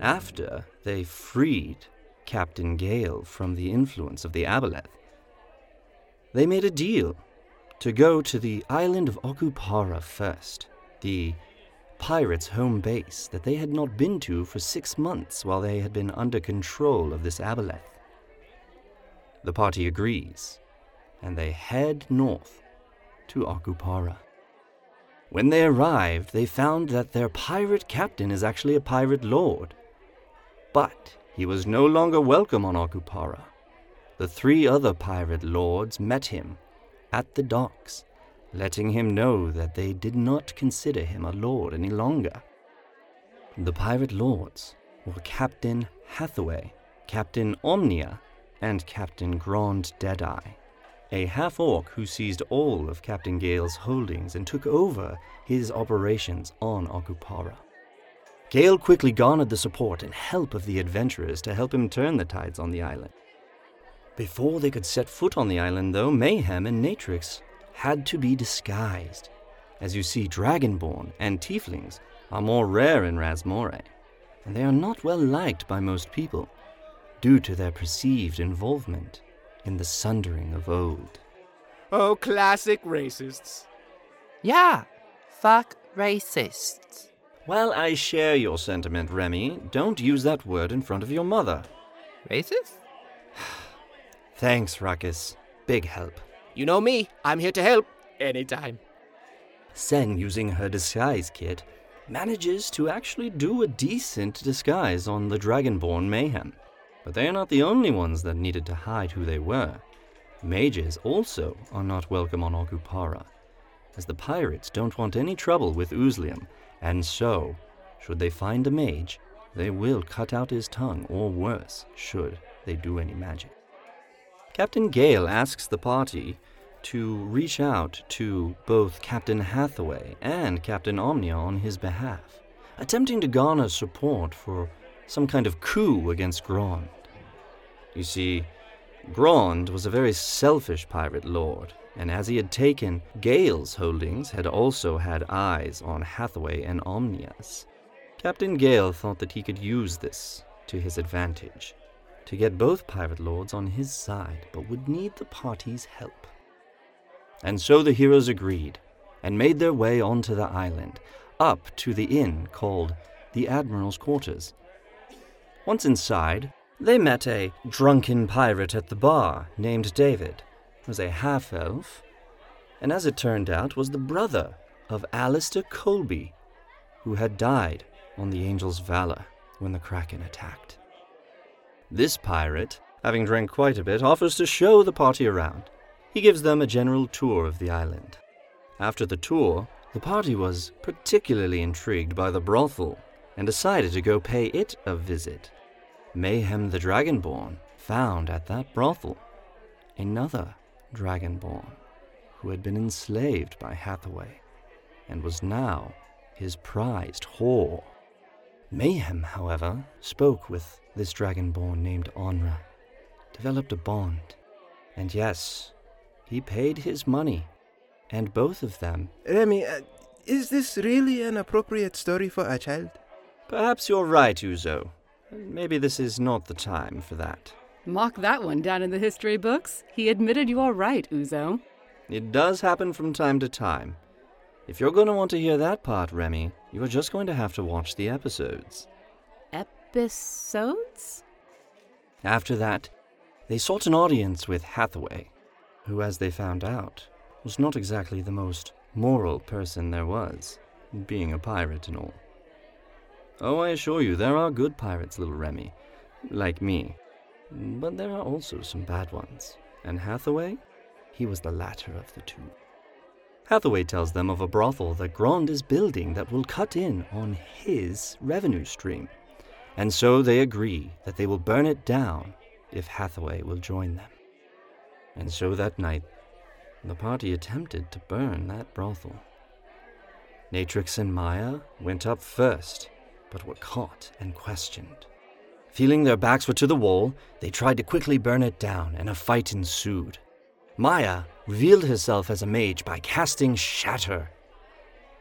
After 0.00 0.66
they 0.84 1.04
freed 1.04 1.86
Captain 2.26 2.76
Gale 2.76 3.22
from 3.22 3.54
the 3.54 3.72
influence 3.72 4.24
of 4.24 4.32
the 4.32 4.44
aboleth, 4.44 4.86
they 6.34 6.46
made 6.46 6.64
a 6.64 6.70
deal 6.70 7.16
to 7.80 7.92
go 7.92 8.20
to 8.20 8.40
the 8.40 8.64
island 8.68 9.08
of 9.08 9.20
Okupara 9.22 10.02
first, 10.02 10.66
the 11.00 11.32
pirates' 11.98 12.48
home 12.48 12.80
base 12.80 13.28
that 13.30 13.44
they 13.44 13.54
had 13.54 13.72
not 13.72 13.96
been 13.96 14.18
to 14.20 14.44
for 14.44 14.58
six 14.58 14.98
months 14.98 15.44
while 15.44 15.60
they 15.60 15.78
had 15.78 15.92
been 15.92 16.10
under 16.12 16.40
control 16.40 17.12
of 17.12 17.22
this 17.22 17.38
aboleth. 17.38 18.00
The 19.44 19.52
party 19.52 19.86
agrees, 19.86 20.58
and 21.22 21.38
they 21.38 21.52
head 21.52 22.04
north 22.10 22.64
to 23.28 23.44
Okupara. 23.44 24.16
When 25.30 25.50
they 25.50 25.64
arrived, 25.64 26.32
they 26.32 26.46
found 26.46 26.88
that 26.88 27.12
their 27.12 27.28
pirate 27.28 27.86
captain 27.86 28.32
is 28.32 28.42
actually 28.42 28.74
a 28.74 28.80
pirate 28.80 29.22
lord. 29.22 29.74
But 30.72 31.14
he 31.36 31.46
was 31.46 31.66
no 31.66 31.86
longer 31.86 32.20
welcome 32.20 32.64
on 32.64 32.74
Okupara. 32.74 33.42
The 34.16 34.26
three 34.26 34.66
other 34.66 34.94
pirate 34.94 35.44
lords 35.44 36.00
met 36.00 36.26
him 36.26 36.58
at 37.12 37.34
the 37.34 37.42
docks, 37.42 38.04
letting 38.52 38.90
him 38.90 39.14
know 39.14 39.50
that 39.50 39.74
they 39.74 39.92
did 39.92 40.14
not 40.16 40.54
consider 40.56 41.04
him 41.04 41.24
a 41.24 41.32
lord 41.32 41.74
any 41.74 41.90
longer. 41.90 42.42
The 43.56 43.72
pirate 43.72 44.12
lords 44.12 44.74
were 45.04 45.20
Captain 45.24 45.88
Hathaway, 46.06 46.72
Captain 47.06 47.56
Omnia, 47.64 48.20
and 48.60 48.84
Captain 48.86 49.38
Grand 49.38 49.92
Deadeye, 49.98 50.54
a 51.12 51.26
half 51.26 51.58
orc 51.58 51.88
who 51.90 52.06
seized 52.06 52.42
all 52.50 52.88
of 52.88 53.02
Captain 53.02 53.38
Gale's 53.38 53.76
holdings 53.76 54.34
and 54.34 54.46
took 54.46 54.66
over 54.66 55.18
his 55.44 55.70
operations 55.70 56.52
on 56.60 56.86
Okupara. 56.88 57.56
Gale 58.50 58.78
quickly 58.78 59.12
garnered 59.12 59.50
the 59.50 59.56
support 59.56 60.02
and 60.02 60.12
help 60.14 60.54
of 60.54 60.64
the 60.64 60.78
adventurers 60.78 61.42
to 61.42 61.54
help 61.54 61.72
him 61.72 61.88
turn 61.88 62.16
the 62.16 62.24
tides 62.24 62.58
on 62.58 62.70
the 62.70 62.82
island. 62.82 63.12
Before 64.18 64.58
they 64.58 64.72
could 64.72 64.84
set 64.84 65.08
foot 65.08 65.36
on 65.36 65.46
the 65.46 65.60
island, 65.60 65.94
though, 65.94 66.10
Mayhem 66.10 66.66
and 66.66 66.84
Natrix 66.84 67.40
had 67.72 68.04
to 68.06 68.18
be 68.18 68.34
disguised. 68.34 69.28
As 69.80 69.94
you 69.94 70.02
see, 70.02 70.26
Dragonborn 70.26 71.12
and 71.20 71.40
Tieflings 71.40 72.00
are 72.32 72.42
more 72.42 72.66
rare 72.66 73.04
in 73.04 73.16
Rasmore, 73.16 73.78
and 74.44 74.56
they 74.56 74.64
are 74.64 74.72
not 74.72 75.04
well 75.04 75.20
liked 75.20 75.68
by 75.68 75.78
most 75.78 76.10
people 76.10 76.48
due 77.20 77.38
to 77.38 77.54
their 77.54 77.70
perceived 77.70 78.40
involvement 78.40 79.22
in 79.64 79.76
the 79.76 79.84
sundering 79.84 80.52
of 80.52 80.68
old. 80.68 81.20
Oh, 81.92 82.16
classic 82.16 82.82
racists. 82.82 83.66
Yeah, 84.42 84.82
fuck 85.30 85.76
racists. 85.96 87.10
While 87.46 87.72
I 87.72 87.94
share 87.94 88.34
your 88.34 88.58
sentiment, 88.58 89.12
Remy, 89.12 89.60
don't 89.70 90.00
use 90.00 90.24
that 90.24 90.44
word 90.44 90.72
in 90.72 90.82
front 90.82 91.04
of 91.04 91.12
your 91.12 91.24
mother. 91.24 91.62
Racist? 92.28 92.72
Thanks, 94.38 94.80
Ruckus. 94.80 95.36
Big 95.66 95.84
help. 95.84 96.20
You 96.54 96.64
know 96.64 96.80
me, 96.80 97.08
I'm 97.24 97.40
here 97.40 97.50
to 97.50 97.62
help. 97.62 97.86
Anytime. 98.20 98.78
Sen, 99.74 100.16
using 100.16 100.48
her 100.48 100.68
disguise 100.68 101.28
kit, 101.34 101.64
manages 102.08 102.70
to 102.70 102.88
actually 102.88 103.30
do 103.30 103.62
a 103.62 103.66
decent 103.66 104.40
disguise 104.44 105.08
on 105.08 105.26
the 105.26 105.40
Dragonborn 105.40 106.04
Mayhem. 106.04 106.52
But 107.04 107.14
they 107.14 107.26
are 107.26 107.32
not 107.32 107.48
the 107.48 107.64
only 107.64 107.90
ones 107.90 108.22
that 108.22 108.36
needed 108.36 108.64
to 108.66 108.76
hide 108.76 109.10
who 109.10 109.24
they 109.24 109.40
were. 109.40 109.74
Mages 110.44 110.98
also 111.02 111.56
are 111.72 111.82
not 111.82 112.08
welcome 112.08 112.44
on 112.44 112.52
Okupara, 112.52 113.24
as 113.96 114.04
the 114.04 114.14
pirates 114.14 114.70
don't 114.70 114.96
want 114.96 115.16
any 115.16 115.34
trouble 115.34 115.72
with 115.72 115.90
Uzlium, 115.90 116.46
and 116.80 117.04
so, 117.04 117.56
should 117.98 118.20
they 118.20 118.30
find 118.30 118.68
a 118.68 118.70
mage, 118.70 119.18
they 119.56 119.70
will 119.70 120.00
cut 120.00 120.32
out 120.32 120.50
his 120.50 120.68
tongue, 120.68 121.04
or 121.08 121.28
worse, 121.28 121.86
should 121.96 122.38
they 122.64 122.76
do 122.76 123.00
any 123.00 123.14
magic. 123.14 123.50
Captain 124.58 124.88
Gale 124.88 125.28
asks 125.28 125.68
the 125.68 125.78
party 125.78 126.36
to 126.82 127.14
reach 127.26 127.60
out 127.60 128.02
to 128.08 128.56
both 128.66 129.00
Captain 129.00 129.38
Hathaway 129.38 130.16
and 130.20 130.64
Captain 130.64 130.98
Omnia 130.98 131.36
on 131.36 131.58
his 131.58 131.78
behalf, 131.78 132.40
attempting 132.76 133.20
to 133.20 133.28
garner 133.28 133.68
support 133.68 134.34
for 134.34 134.68
some 135.06 135.28
kind 135.28 135.46
of 135.46 135.60
coup 135.60 136.10
against 136.10 136.42
Grand. 136.42 136.88
You 137.94 138.02
see, 138.02 138.42
Grand 139.12 139.68
was 139.68 139.86
a 139.86 139.90
very 139.90 140.12
selfish 140.12 140.88
pirate 140.88 141.24
lord, 141.24 141.72
and 141.94 142.10
as 142.10 142.26
he 142.26 142.36
had 142.36 142.50
taken 142.50 143.00
Gale's 143.20 143.76
holdings, 143.76 144.28
had 144.28 144.48
also 144.48 144.98
had 144.98 145.22
eyes 145.28 145.82
on 145.82 146.02
Hathaway 146.02 146.64
and 146.64 146.80
Omnia's. 146.84 147.68
Captain 148.20 148.56
Gale 148.56 148.90
thought 148.90 149.20
that 149.20 149.30
he 149.30 149.42
could 149.44 149.60
use 149.60 149.98
this 149.98 150.42
to 150.66 150.80
his 150.80 150.98
advantage, 150.98 151.76
to 152.28 152.36
get 152.36 152.58
both 152.58 152.86
pirate 152.86 153.20
lords 153.20 153.54
on 153.54 153.66
his 153.66 153.90
side, 153.90 154.46
but 154.52 154.68
would 154.68 154.86
need 154.86 155.16
the 155.16 155.24
party's 155.24 155.86
help. 155.86 156.26
And 157.42 157.58
so 157.58 157.82
the 157.82 157.92
heroes 157.92 158.28
agreed, 158.28 158.78
and 159.22 159.38
made 159.38 159.58
their 159.58 159.72
way 159.72 160.02
onto 160.02 160.34
the 160.34 160.42
island, 160.42 161.00
up 161.40 161.74
to 161.76 161.94
the 161.94 162.20
inn 162.20 162.46
called 162.52 162.94
the 163.32 163.48
Admiral's 163.48 163.96
Quarters. 163.96 164.52
Once 165.64 165.86
inside, 165.86 166.52
they 166.78 166.98
met 166.98 167.26
a 167.26 167.50
drunken 167.66 168.26
pirate 168.26 168.74
at 168.74 168.88
the 168.88 168.94
bar 168.94 169.48
named 169.56 169.94
David, 169.94 170.42
who 170.84 170.90
was 170.90 171.00
a 171.00 171.10
half 171.10 171.54
elf, 171.54 172.02
and 172.82 172.92
as 172.92 173.06
it 173.06 173.16
turned 173.16 173.48
out, 173.48 173.74
was 173.74 173.88
the 173.88 173.96
brother 173.96 174.54
of 174.90 175.06
Alistair 175.14 175.62
Colby, 175.62 176.34
who 177.04 177.14
had 177.14 177.38
died 177.38 177.84
on 178.18 178.28
the 178.28 178.44
Angel's 178.44 178.80
Valor 178.80 179.24
when 179.60 179.72
the 179.72 179.78
Kraken 179.78 180.20
attacked. 180.20 180.76
This 181.90 182.16
pirate, 182.16 182.80
having 183.02 183.24
drank 183.24 183.50
quite 183.50 183.78
a 183.78 183.84
bit, 183.84 184.02
offers 184.02 184.34
to 184.36 184.46
show 184.46 184.82
the 184.82 184.92
party 184.92 185.26
around. 185.26 185.64
He 186.12 186.20
gives 186.20 186.42
them 186.42 186.60
a 186.60 186.66
general 186.66 187.06
tour 187.06 187.46
of 187.46 187.58
the 187.58 187.70
island. 187.70 188.18
After 188.78 189.06
the 189.06 189.16
tour, 189.16 189.66
the 189.94 190.00
party 190.00 190.34
was 190.34 190.72
particularly 190.82 191.62
intrigued 191.62 192.14
by 192.14 192.30
the 192.30 192.40
brothel 192.40 192.98
and 193.36 193.46
decided 193.46 193.92
to 193.92 194.02
go 194.02 194.20
pay 194.20 194.46
it 194.46 194.76
a 194.84 194.94
visit. 194.94 195.50
Mayhem 196.14 196.70
the 196.70 196.78
Dragonborn 196.78 197.56
found 197.76 198.28
at 198.28 198.46
that 198.46 198.74
brothel 198.74 199.16
another 199.96 200.54
Dragonborn 200.94 201.70
who 202.38 202.50
had 202.50 202.62
been 202.62 202.76
enslaved 202.76 203.58
by 203.58 203.74
Hathaway 203.74 204.40
and 205.08 205.22
was 205.22 205.42
now 205.42 205.94
his 206.34 206.56
prized 206.56 207.26
whore. 207.38 207.82
Mayhem, 208.70 209.22
however, 209.22 209.84
spoke 210.00 210.50
with 210.50 210.80
this 210.94 211.12
Dragonborn 211.12 211.78
named 211.78 212.10
Onra, 212.14 212.58
developed 213.32 213.72
a 213.72 213.76
bond, 213.76 214.36
and 214.96 215.14
yes, 215.14 215.72
he 216.26 216.40
paid 216.40 216.78
his 216.78 217.06
money, 217.06 217.46
and 218.10 218.34
both 218.34 218.62
of 218.62 218.78
them. 218.80 219.08
Remy, 219.26 219.64
uh, 219.64 219.80
is 220.26 220.50
this 220.50 220.76
really 220.76 221.22
an 221.22 221.38
appropriate 221.38 221.96
story 221.96 222.28
for 222.28 222.46
a 222.46 222.58
child? 222.58 222.90
Perhaps 223.48 223.88
you're 223.88 224.04
right, 224.04 224.36
Uzo. 224.36 224.90
Maybe 225.32 225.78
this 225.78 225.98
is 225.98 226.20
not 226.20 226.44
the 226.44 226.54
time 226.54 227.00
for 227.00 227.14
that. 227.14 227.52
Mock 227.86 228.16
that 228.16 228.42
one 228.42 228.60
down 228.60 228.82
in 228.82 228.90
the 228.90 228.98
history 228.98 229.38
books. 229.38 229.84
He 229.94 230.10
admitted 230.10 230.50
you 230.50 230.60
are 230.60 230.74
right, 230.74 231.08
Uzo. 231.10 231.60
It 232.10 232.32
does 232.32 232.60
happen 232.60 232.92
from 232.92 233.14
time 233.14 233.40
to 233.40 233.48
time. 233.48 233.96
If 234.66 234.80
you're 234.80 234.90
going 234.90 235.06
to 235.06 235.14
want 235.14 235.30
to 235.30 235.40
hear 235.40 235.56
that 235.56 235.82
part, 235.82 236.12
Remy, 236.12 236.52
you 236.72 236.82
are 236.82 236.88
just 236.88 237.12
going 237.12 237.26
to 237.26 237.34
have 237.34 237.54
to 237.54 237.64
watch 237.64 237.96
the 237.96 238.08
episodes. 238.08 238.86
Episodes? 239.52 241.24
After 242.24 242.56
that, 242.56 242.90
they 243.48 243.58
sought 243.58 243.86
an 243.86 243.94
audience 243.94 244.46
with 244.46 244.62
Hathaway, 244.62 245.30
who, 245.86 246.02
as 246.02 246.18
they 246.18 246.30
found 246.30 246.64
out, 246.64 247.06
was 247.44 247.58
not 247.58 247.76
exactly 247.76 248.20
the 248.20 248.30
most 248.30 248.72
moral 248.94 249.40
person 249.40 249.90
there 249.90 250.06
was, 250.06 250.58
being 251.06 251.32
a 251.32 251.38
pirate 251.38 251.88
and 251.88 251.96
all. 251.96 252.14
Oh, 253.40 253.58
I 253.60 253.70
assure 253.70 254.02
you, 254.02 254.16
there 254.16 254.36
are 254.36 254.50
good 254.50 254.76
pirates, 254.76 255.18
little 255.18 255.34
Remy, 255.34 255.72
like 256.30 256.60
me. 256.60 256.96
But 257.50 257.96
there 257.96 258.10
are 258.10 258.22
also 258.22 258.60
some 258.60 258.82
bad 258.82 259.10
ones. 259.12 259.56
And 259.84 259.98
Hathaway? 259.98 260.58
He 261.12 261.24
was 261.24 261.40
the 261.40 261.52
latter 261.52 261.92
of 261.92 262.12
the 262.14 262.20
two. 262.22 262.42
Hathaway 263.48 263.82
tells 263.82 264.12
them 264.12 264.28
of 264.28 264.42
a 264.42 264.46
brothel 264.46 264.92
that 264.94 265.14
Grand 265.14 265.48
is 265.48 265.62
building 265.62 266.12
that 266.12 266.30
will 266.30 266.44
cut 266.44 266.76
in 266.76 267.06
on 267.12 267.32
his 267.32 268.18
revenue 268.20 268.64
stream. 268.64 269.08
And 269.78 269.92
so 269.92 270.20
they 270.20 270.40
agree 270.40 270.92
that 271.06 271.16
they 271.16 271.26
will 271.26 271.38
burn 271.38 271.64
it 271.64 271.86
down 271.86 272.34
if 272.72 272.86
Hathaway 272.86 273.40
will 273.42 273.56
join 273.56 273.96
them. 273.96 274.10
And 275.16 275.32
so 275.32 275.54
that 275.54 275.78
night, 275.78 276.02
the 276.84 276.94
party 276.94 277.32
attempted 277.32 277.90
to 277.90 277.98
burn 278.00 278.48
that 278.48 278.74
brothel. 278.74 279.16
Natrix 280.52 280.98
and 280.98 281.12
Maya 281.12 281.60
went 281.80 282.06
up 282.06 282.20
first, 282.20 282.90
but 283.30 283.46
were 283.46 283.54
caught 283.54 284.10
and 284.20 284.34
questioned. 284.34 285.06
Feeling 285.70 286.04
their 286.04 286.18
backs 286.18 286.46
were 286.46 286.54
to 286.54 286.66
the 286.66 286.76
wall, 286.76 287.14
they 287.40 287.48
tried 287.48 287.78
to 287.78 287.82
quickly 287.82 288.18
burn 288.18 288.42
it 288.42 288.58
down, 288.58 288.94
and 288.96 289.08
a 289.08 289.14
fight 289.14 289.52
ensued. 289.52 290.18
Maya 290.76 291.22
revealed 291.48 291.84
herself 291.84 292.28
as 292.28 292.42
a 292.42 292.46
mage 292.46 292.84
by 292.84 292.98
casting 292.98 293.54
Shatter, 293.54 294.30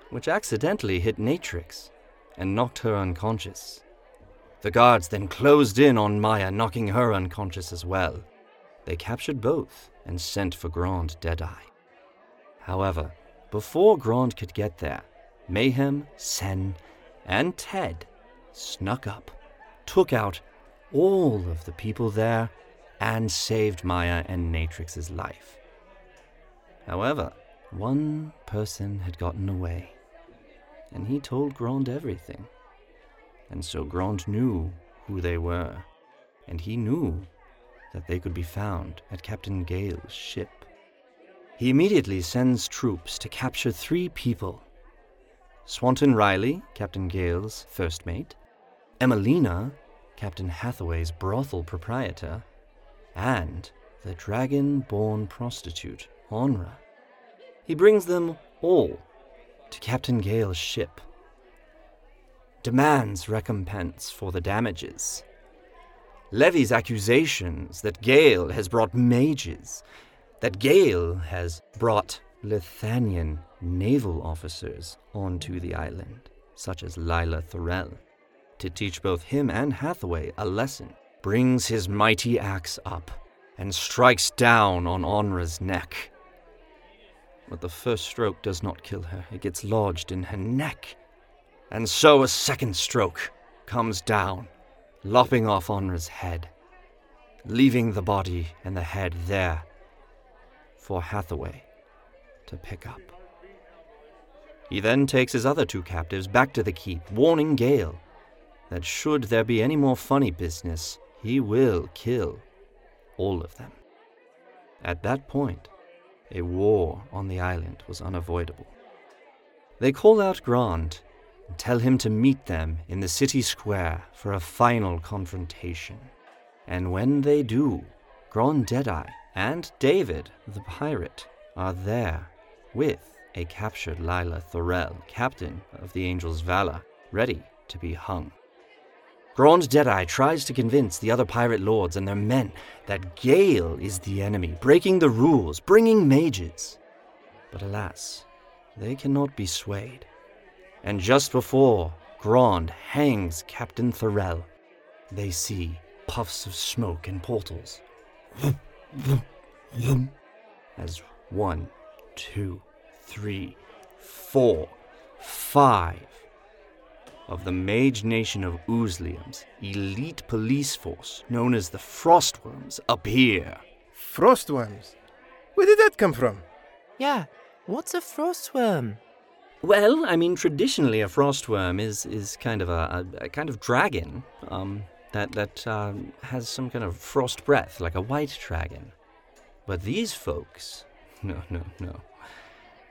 which 0.09 0.27
accidentally 0.27 0.99
hit 0.99 1.17
Natrix 1.17 1.89
and 2.37 2.53
knocked 2.53 2.79
her 2.79 2.97
unconscious. 2.97 3.79
The 4.59 4.69
guards 4.69 5.07
then 5.07 5.29
closed 5.29 5.79
in 5.79 5.97
on 5.97 6.19
Maya, 6.19 6.51
knocking 6.51 6.89
her 6.89 7.13
unconscious 7.13 7.71
as 7.71 7.85
well. 7.85 8.21
They 8.83 8.97
captured 8.97 9.39
both 9.39 9.89
and 10.05 10.19
sent 10.19 10.53
for 10.53 10.67
Grand 10.67 11.15
Deadeye. 11.21 11.69
However, 12.59 13.13
before 13.49 13.97
Grand 13.97 14.35
could 14.35 14.53
get 14.53 14.77
there, 14.79 15.03
Mayhem, 15.47 16.07
Sen, 16.17 16.75
and 17.25 17.55
Ted 17.55 18.05
snuck 18.51 19.07
up, 19.07 19.31
took 19.85 20.11
out 20.11 20.41
all 20.91 21.37
of 21.49 21.63
the 21.63 21.71
people 21.71 22.09
there, 22.09 22.49
and 22.99 23.31
saved 23.31 23.85
Maya 23.85 24.25
and 24.27 24.53
Natrix's 24.53 25.09
life. 25.09 25.57
However, 26.87 27.33
one 27.71 28.31
person 28.45 28.99
had 28.99 29.17
gotten 29.17 29.49
away, 29.49 29.91
and 30.93 31.05
he 31.05 31.19
told 31.19 31.53
Grand 31.53 31.89
everything. 31.89 32.47
And 33.49 33.63
so 33.63 33.83
Grand 33.83 34.25
knew 34.27 34.71
who 35.05 35.19
they 35.19 35.37
were, 35.37 35.75
and 36.47 36.61
he 36.61 36.77
knew 36.77 37.21
that 37.93 38.07
they 38.07 38.19
could 38.19 38.33
be 38.33 38.43
found 38.43 39.01
at 39.11 39.21
Captain 39.21 39.65
Gale's 39.65 40.13
ship. 40.13 40.49
He 41.57 41.69
immediately 41.69 42.21
sends 42.21 42.67
troops 42.67 43.17
to 43.19 43.29
capture 43.29 43.71
three 43.71 44.09
people 44.09 44.61
Swanton 45.65 46.15
Riley, 46.15 46.61
Captain 46.73 47.09
Gale's 47.09 47.65
first 47.69 48.05
mate, 48.05 48.35
Emelina, 49.01 49.71
Captain 50.15 50.47
Hathaway's 50.47 51.11
brothel 51.11 51.63
proprietor, 51.63 52.41
and 53.15 53.69
the 54.05 54.13
dragon 54.13 54.79
born 54.79 55.27
prostitute, 55.27 56.07
Onra. 56.31 56.71
He 57.63 57.75
brings 57.75 58.05
them 58.05 58.37
all 58.61 58.99
to 59.69 59.79
Captain 59.79 60.19
Gale's 60.19 60.57
ship, 60.57 61.01
demands 62.63 63.29
recompense 63.29 64.09
for 64.09 64.31
the 64.31 64.41
damages, 64.41 65.23
levies 66.31 66.71
accusations 66.71 67.81
that 67.81 68.01
Gale 68.01 68.49
has 68.49 68.67
brought 68.67 68.93
mages, 68.93 69.83
that 70.41 70.59
Gale 70.59 71.15
has 71.15 71.61
brought 71.79 72.19
Lithanian 72.43 73.39
naval 73.61 74.21
officers 74.21 74.97
onto 75.13 75.59
the 75.59 75.75
island, 75.75 76.29
such 76.55 76.83
as 76.83 76.97
Lila 76.97 77.41
Thorell, 77.41 77.93
to 78.59 78.69
teach 78.69 79.01
both 79.01 79.23
him 79.23 79.49
and 79.49 79.73
Hathaway 79.73 80.31
a 80.37 80.45
lesson, 80.45 80.93
brings 81.21 81.67
his 81.67 81.89
mighty 81.89 82.39
axe 82.39 82.79
up 82.85 83.11
and 83.57 83.73
strikes 83.73 84.31
down 84.31 84.85
on 84.85 85.01
Onra's 85.03 85.59
neck. 85.59 86.11
But 87.49 87.61
the 87.61 87.69
first 87.69 88.05
stroke 88.05 88.41
does 88.41 88.61
not 88.61 88.83
kill 88.83 89.01
her, 89.03 89.25
it 89.31 89.41
gets 89.41 89.63
lodged 89.63 90.11
in 90.11 90.23
her 90.23 90.37
neck. 90.37 90.95
And 91.71 91.89
so 91.89 92.23
a 92.23 92.27
second 92.27 92.75
stroke 92.75 93.31
comes 93.65 94.01
down, 94.01 94.47
lopping 95.03 95.47
off 95.47 95.69
Onra's 95.69 96.07
head, 96.07 96.49
leaving 97.45 97.93
the 97.93 98.01
body 98.01 98.47
and 98.63 98.75
the 98.75 98.81
head 98.81 99.13
there 99.27 99.63
for 100.77 101.01
Hathaway 101.01 101.63
to 102.47 102.57
pick 102.57 102.87
up. 102.87 103.01
He 104.69 104.79
then 104.79 105.07
takes 105.07 105.31
his 105.31 105.45
other 105.45 105.65
two 105.65 105.81
captives 105.81 106.27
back 106.27 106.53
to 106.53 106.63
the 106.63 106.71
keep, 106.71 107.09
warning 107.11 107.55
Gale 107.55 107.99
that 108.69 108.83
should 108.83 109.23
there 109.23 109.45
be 109.45 109.61
any 109.61 109.75
more 109.75 109.95
funny 109.95 110.31
business, 110.31 110.99
he 111.23 111.39
will 111.39 111.89
kill 111.93 112.39
all 113.17 113.41
of 113.41 113.55
them. 113.55 113.71
At 114.83 115.03
that 115.03 115.27
point, 115.27 115.67
a 116.31 116.41
war 116.41 117.03
on 117.11 117.27
the 117.27 117.39
island 117.39 117.83
was 117.87 118.01
unavoidable. 118.01 118.67
They 119.79 119.91
call 119.91 120.21
out 120.21 120.41
Grand 120.43 120.99
and 121.47 121.57
tell 121.57 121.79
him 121.79 121.97
to 121.99 122.09
meet 122.09 122.45
them 122.45 122.79
in 122.87 122.99
the 122.99 123.07
city 123.07 123.41
square 123.41 124.03
for 124.13 124.33
a 124.33 124.39
final 124.39 124.99
confrontation. 124.99 125.97
And 126.67 126.91
when 126.91 127.21
they 127.21 127.43
do, 127.43 127.83
Grand 128.29 128.65
Deadeye 128.65 129.09
and 129.35 129.71
David, 129.79 130.29
the 130.47 130.61
pirate, 130.61 131.27
are 131.55 131.73
there 131.73 132.27
with 132.73 133.17
a 133.35 133.45
captured 133.45 133.99
Lila 133.99 134.41
Thorell, 134.41 134.95
captain 135.07 135.61
of 135.81 135.93
the 135.93 136.07
Angel's 136.09 136.41
Valor, 136.41 136.81
ready 137.11 137.41
to 137.67 137.77
be 137.77 137.93
hung. 137.93 138.31
Grand 139.37 139.69
Deadeye 139.69 140.05
tries 140.05 140.45
to 140.45 140.51
convince 140.51 140.97
the 140.97 141.11
other 141.11 141.23
pirate 141.23 141.61
lords 141.61 141.95
and 141.95 142.07
their 142.07 142.15
men 142.15 142.51
that 142.87 143.15
Gale 143.15 143.77
is 143.79 143.99
the 143.99 144.23
enemy, 144.23 144.57
breaking 144.59 144.97
the 144.97 145.11
rules, 145.11 145.59
bringing 145.59 146.07
mages. 146.07 146.79
But 147.51 147.61
alas, 147.61 148.25
they 148.77 148.95
cannot 148.95 149.35
be 149.35 149.45
swayed. 149.45 150.07
And 150.83 150.99
just 150.99 151.31
before 151.31 151.93
Grand 152.17 152.71
hangs 152.71 153.43
Captain 153.47 153.91
Thorell, 153.91 154.43
they 155.11 155.29
see 155.29 155.79
puffs 156.07 156.47
of 156.47 156.55
smoke 156.55 157.07
and 157.07 157.21
portals. 157.21 157.79
As 160.79 161.03
one, 161.29 161.69
two, 162.15 162.59
three, 163.03 163.55
four, 163.99 164.67
five 165.19 166.16
of 167.27 167.43
the 167.43 167.51
mage 167.51 168.03
nation 168.03 168.43
of 168.43 168.59
Uzlium's 168.67 169.45
elite 169.61 170.23
police 170.27 170.75
force, 170.75 171.23
known 171.29 171.53
as 171.53 171.69
the 171.69 171.77
Frostworms, 171.77 172.79
appear. 172.87 173.57
Frostworms? 173.95 174.95
Where 175.55 175.65
did 175.65 175.79
that 175.79 175.97
come 175.97 176.13
from? 176.13 176.43
Yeah, 176.97 177.25
what's 177.65 177.93
a 177.93 178.01
frostworm? 178.01 178.97
Well, 179.61 180.05
I 180.05 180.15
mean, 180.15 180.35
traditionally, 180.35 181.01
a 181.01 181.07
frostworm 181.07 181.81
is 181.81 182.05
is 182.05 182.37
kind 182.37 182.61
of 182.61 182.69
a, 182.69 183.05
a, 183.21 183.25
a 183.25 183.29
kind 183.29 183.49
of 183.49 183.59
dragon 183.59 184.23
um, 184.49 184.83
that 185.13 185.31
that 185.31 185.65
um, 185.65 186.13
has 186.21 186.47
some 186.47 186.69
kind 186.69 186.83
of 186.83 186.95
frost 186.95 187.43
breath, 187.43 187.79
like 187.79 187.95
a 187.95 188.01
white 188.01 188.37
dragon. 188.39 188.91
But 189.65 189.81
these 189.81 190.13
folks, 190.13 190.85
no, 191.23 191.41
no, 191.49 191.63
no, 191.79 192.01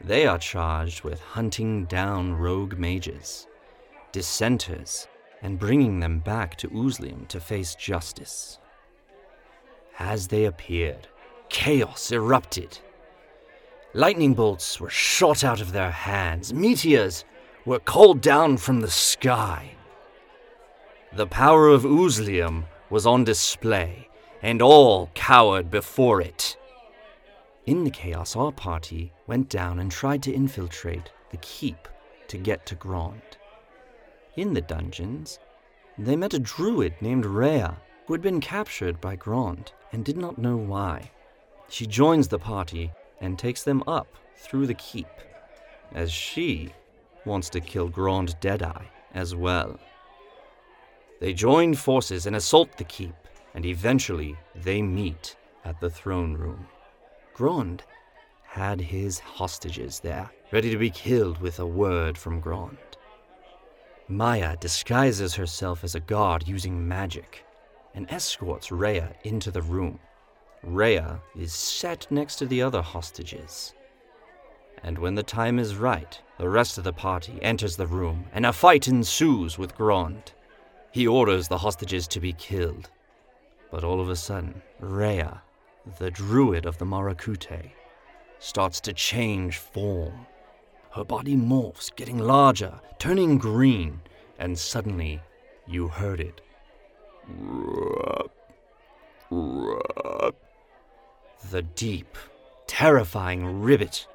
they 0.01 0.27
are 0.27 0.38
charged 0.38 1.05
with 1.05 1.20
hunting 1.20 1.85
down 1.85 2.35
rogue 2.35 2.77
mages, 2.79 3.46
dissenters, 4.16 5.09
and 5.42 5.59
bringing 5.59 6.00
them 6.00 6.20
back 6.20 6.57
to 6.57 6.70
Uzlium 6.70 7.29
to 7.29 7.38
face 7.38 7.74
justice. 7.74 8.59
As 9.98 10.29
they 10.29 10.46
appeared, 10.46 11.07
chaos 11.50 12.11
erupted. 12.11 12.79
Lightning 13.92 14.33
bolts 14.33 14.81
were 14.81 14.88
shot 14.88 15.44
out 15.44 15.61
of 15.61 15.72
their 15.72 15.90
hands, 15.90 16.55
meteors 16.55 17.26
were 17.66 17.79
called 17.79 18.22
down 18.22 18.57
from 18.57 18.81
the 18.81 18.90
sky. 18.90 19.72
The 21.12 21.26
power 21.26 21.68
of 21.68 21.83
Uzlium 21.83 22.64
was 22.88 23.05
on 23.05 23.22
display, 23.24 24.09
and 24.40 24.62
all 24.62 25.11
cowered 25.14 25.70
before 25.70 26.22
it. 26.22 26.57
In 27.66 27.85
the 27.85 27.90
chaos, 27.90 28.35
our 28.35 28.50
party 28.50 29.12
went 29.26 29.50
down 29.50 29.79
and 29.79 29.92
tried 29.92 30.22
to 30.22 30.33
infiltrate 30.33 31.11
the 31.31 31.37
keep 31.42 31.87
to 32.29 32.38
get 32.38 32.64
to 32.64 32.74
Grand. 32.74 33.37
In 34.37 34.53
the 34.53 34.61
dungeons, 34.61 35.38
they 35.96 36.14
met 36.14 36.35
a 36.35 36.38
druid 36.38 36.94
named 37.01 37.25
Rhea, 37.25 37.79
who 38.07 38.12
had 38.12 38.20
been 38.20 38.40
captured 38.40 39.01
by 39.01 39.16
Grand 39.16 39.72
and 39.92 40.05
did 40.05 40.18
not 40.18 40.37
know 40.37 40.57
why. 40.57 41.11
She 41.68 41.87
joins 41.87 42.29
the 42.29 42.38
party 42.38 42.92
and 43.20 43.38
takes 43.38 43.62
them 43.62 43.83
up 43.87 44.09
through 44.37 44.66
the 44.66 44.75
keep, 44.75 45.09
as 45.92 46.12
she 46.12 46.72
wants 47.25 47.49
to 47.51 47.61
kill 47.61 47.88
Grand 47.88 48.38
Deadeye 48.40 48.85
as 49.14 49.35
well. 49.35 49.81
They 51.18 51.33
join 51.33 51.75
forces 51.75 52.27
and 52.27 52.37
assault 52.37 52.77
the 52.77 52.85
keep, 52.85 53.14
and 53.55 53.64
eventually 53.64 54.37
they 54.55 54.83
meet 54.83 55.35
at 55.64 55.81
the 55.81 55.88
throne 55.88 56.35
room. 56.35 56.66
Grand 57.33 57.83
had 58.44 58.81
his 58.81 59.18
hostages 59.18 60.01
there, 60.01 60.31
ready 60.53 60.70
to 60.70 60.79
be 60.79 60.90
killed 60.90 61.40
with 61.40 61.59
a 61.59 61.66
word 61.66 62.18
from 62.18 62.40
Grand. 62.40 62.77
Maya 64.09 64.57
disguises 64.59 65.35
herself 65.35 65.83
as 65.83 65.97
a 65.97 66.01
god 66.01 66.47
using 66.47 66.87
magic 66.87 67.45
and 67.95 68.09
escorts 68.09 68.71
Rhea 68.71 69.12
into 69.25 69.51
the 69.51 69.62
room. 69.62 69.99
Rhea 70.62 71.21
is 71.37 71.53
set 71.53 72.07
next 72.09 72.37
to 72.37 72.47
the 72.47 72.62
other 72.62 72.83
hostages. 72.83 73.75
And 74.85 74.97
when 74.99 75.16
the 75.16 75.25
time 75.25 75.59
is 75.59 75.75
right, 75.75 76.21
the 76.38 76.49
rest 76.49 76.79
of 76.79 76.85
the 76.85 76.92
party 76.92 77.40
enters 77.42 77.77
the 77.77 77.87
room 77.88 78.27
and 78.33 78.47
a 78.47 78.53
fight 78.53 78.87
ensues 78.87 79.59
with 79.59 79.75
Grand. 79.75 80.33
He 80.92 81.09
orders 81.09 81.49
the 81.49 81.59
hostages 81.59 82.07
to 82.09 82.21
be 82.21 82.33
killed. 82.33 82.90
But 83.73 83.83
all 83.83 84.01
of 84.01 84.09
a 84.09 84.16
sudden, 84.16 84.62
Rhea, 84.79 85.42
the 85.99 86.12
druid 86.12 86.64
of 86.64 86.79
the 86.79 86.85
Marakute, 86.85 87.73
starts 88.38 88.81
to 88.83 88.92
change 88.92 89.59
form. 89.59 90.27
Her 90.97 91.05
body 91.05 91.37
morphs, 91.37 91.95
getting 91.95 92.17
larger, 92.17 92.81
turning 92.99 93.37
green, 93.37 94.01
and 94.39 94.59
suddenly 94.59 95.21
you 95.67 95.89
heard 95.89 96.21
it. 96.21 96.41
The 101.51 101.63
deep, 101.75 102.17
terrifying 102.67 103.61
ribbit 103.61 104.07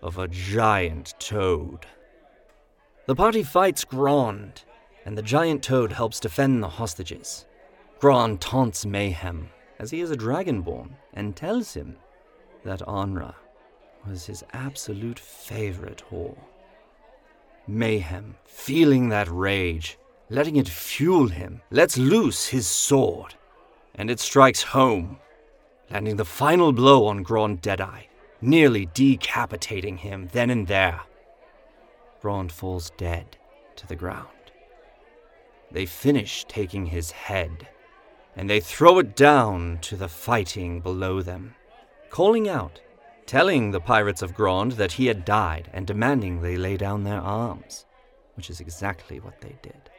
of 0.00 0.16
a 0.16 0.26
giant 0.26 1.12
toad. 1.18 1.84
The 3.04 3.14
party 3.14 3.42
fights 3.42 3.84
Grand, 3.84 4.62
and 5.04 5.18
the 5.18 5.22
giant 5.22 5.62
toad 5.62 5.92
helps 5.92 6.18
defend 6.18 6.62
the 6.62 6.70
hostages. 6.70 7.44
Grand 8.00 8.40
taunts 8.40 8.86
Mayhem, 8.86 9.50
as 9.78 9.90
he 9.90 10.00
is 10.00 10.10
a 10.10 10.16
dragonborn, 10.16 10.92
and 11.12 11.36
tells 11.36 11.74
him 11.74 11.98
that 12.64 12.80
Onra 12.80 13.34
was 14.08 14.26
his 14.26 14.44
absolute 14.52 15.18
favorite 15.18 16.02
whore. 16.10 16.38
Mayhem, 17.66 18.36
feeling 18.44 19.08
that 19.08 19.28
rage, 19.28 19.98
letting 20.30 20.56
it 20.56 20.68
fuel 20.68 21.28
him, 21.28 21.62
lets 21.70 21.98
loose 21.98 22.48
his 22.48 22.66
sword, 22.66 23.34
and 23.94 24.10
it 24.10 24.20
strikes 24.20 24.62
home, 24.62 25.18
landing 25.90 26.16
the 26.16 26.24
final 26.24 26.72
blow 26.72 27.06
on 27.06 27.22
Grand 27.22 27.60
Deadeye, 27.60 28.04
nearly 28.40 28.86
decapitating 28.94 29.98
him 29.98 30.28
then 30.32 30.50
and 30.50 30.66
there. 30.66 31.00
Grand 32.20 32.52
falls 32.52 32.90
dead 32.96 33.36
to 33.76 33.86
the 33.86 33.96
ground. 33.96 34.28
they 35.70 35.84
finish 35.86 36.44
taking 36.44 36.86
his 36.86 37.10
head, 37.10 37.68
and 38.36 38.48
they 38.48 38.60
throw 38.60 38.98
it 38.98 39.16
down 39.16 39.78
to 39.82 39.96
the 39.96 40.08
fighting 40.08 40.80
below 40.80 41.22
them, 41.22 41.54
calling 42.08 42.48
out, 42.48 42.80
telling 43.26 43.70
the 43.70 43.80
pirates 43.80 44.22
of 44.22 44.34
Grand 44.34 44.72
that 44.72 44.92
he 44.92 45.06
had 45.06 45.24
died 45.24 45.68
and 45.72 45.86
demanding 45.86 46.40
they 46.40 46.56
lay 46.56 46.76
down 46.76 47.02
their 47.02 47.20
arms, 47.20 47.84
which 48.34 48.50
is 48.50 48.60
exactly 48.60 49.18
what 49.18 49.40
they 49.40 49.56
did. 49.62 49.90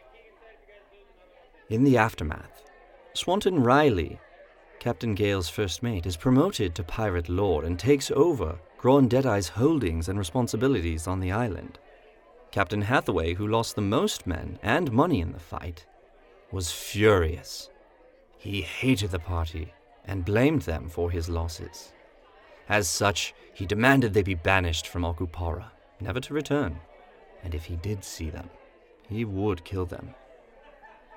In 1.70 1.84
the 1.84 1.98
aftermath, 1.98 2.64
Swanton 3.14 3.62
Riley, 3.62 4.20
Captain 4.80 5.14
Gale's 5.14 5.50
first 5.50 5.84
mate, 5.84 6.06
is 6.06 6.16
promoted 6.16 6.74
to 6.76 6.84
Pirate 6.84 7.28
Lord 7.28 7.66
and 7.66 7.78
takes 7.78 8.10
over 8.12 8.60
Grand 8.78 9.10
Deadeye's 9.10 9.50
holdings 9.50 10.08
and 10.08 10.18
responsibilities 10.18 11.08
on 11.08 11.20
the 11.20 11.32
island. 11.32 11.80
Captain 12.52 12.84
Hathaway, 12.84 13.34
who 13.34 13.48
lost 13.48 13.76
the 13.76 13.82
most 13.82 14.26
men 14.26 14.58
and 14.64 14.92
money 14.92 15.20
in 15.20 15.34
the 15.34 15.40
fight, 15.40 15.86
was 16.52 16.72
furious. 16.72 17.70
He 18.38 18.62
hated 18.62 19.12
the 19.12 19.20
party 19.20 19.74
and 20.06 20.24
blamed 20.24 20.62
them 20.62 20.88
for 20.88 21.12
his 21.12 21.28
losses. 21.28 21.92
As 22.70 22.90
such, 22.90 23.34
he 23.54 23.66
demanded 23.66 24.14
they 24.14 24.24
be 24.24 24.36
banished 24.36 24.88
from 24.88 25.04
Okupara, 25.04 25.72
never 26.02 26.20
to 26.20 26.34
return, 26.34 26.80
and 27.44 27.56
if 27.56 27.66
he 27.66 27.78
did 27.78 28.04
see 28.04 28.30
them, 28.30 28.50
he 29.08 29.24
would 29.24 29.64
kill 29.64 29.86
them. 29.86 30.14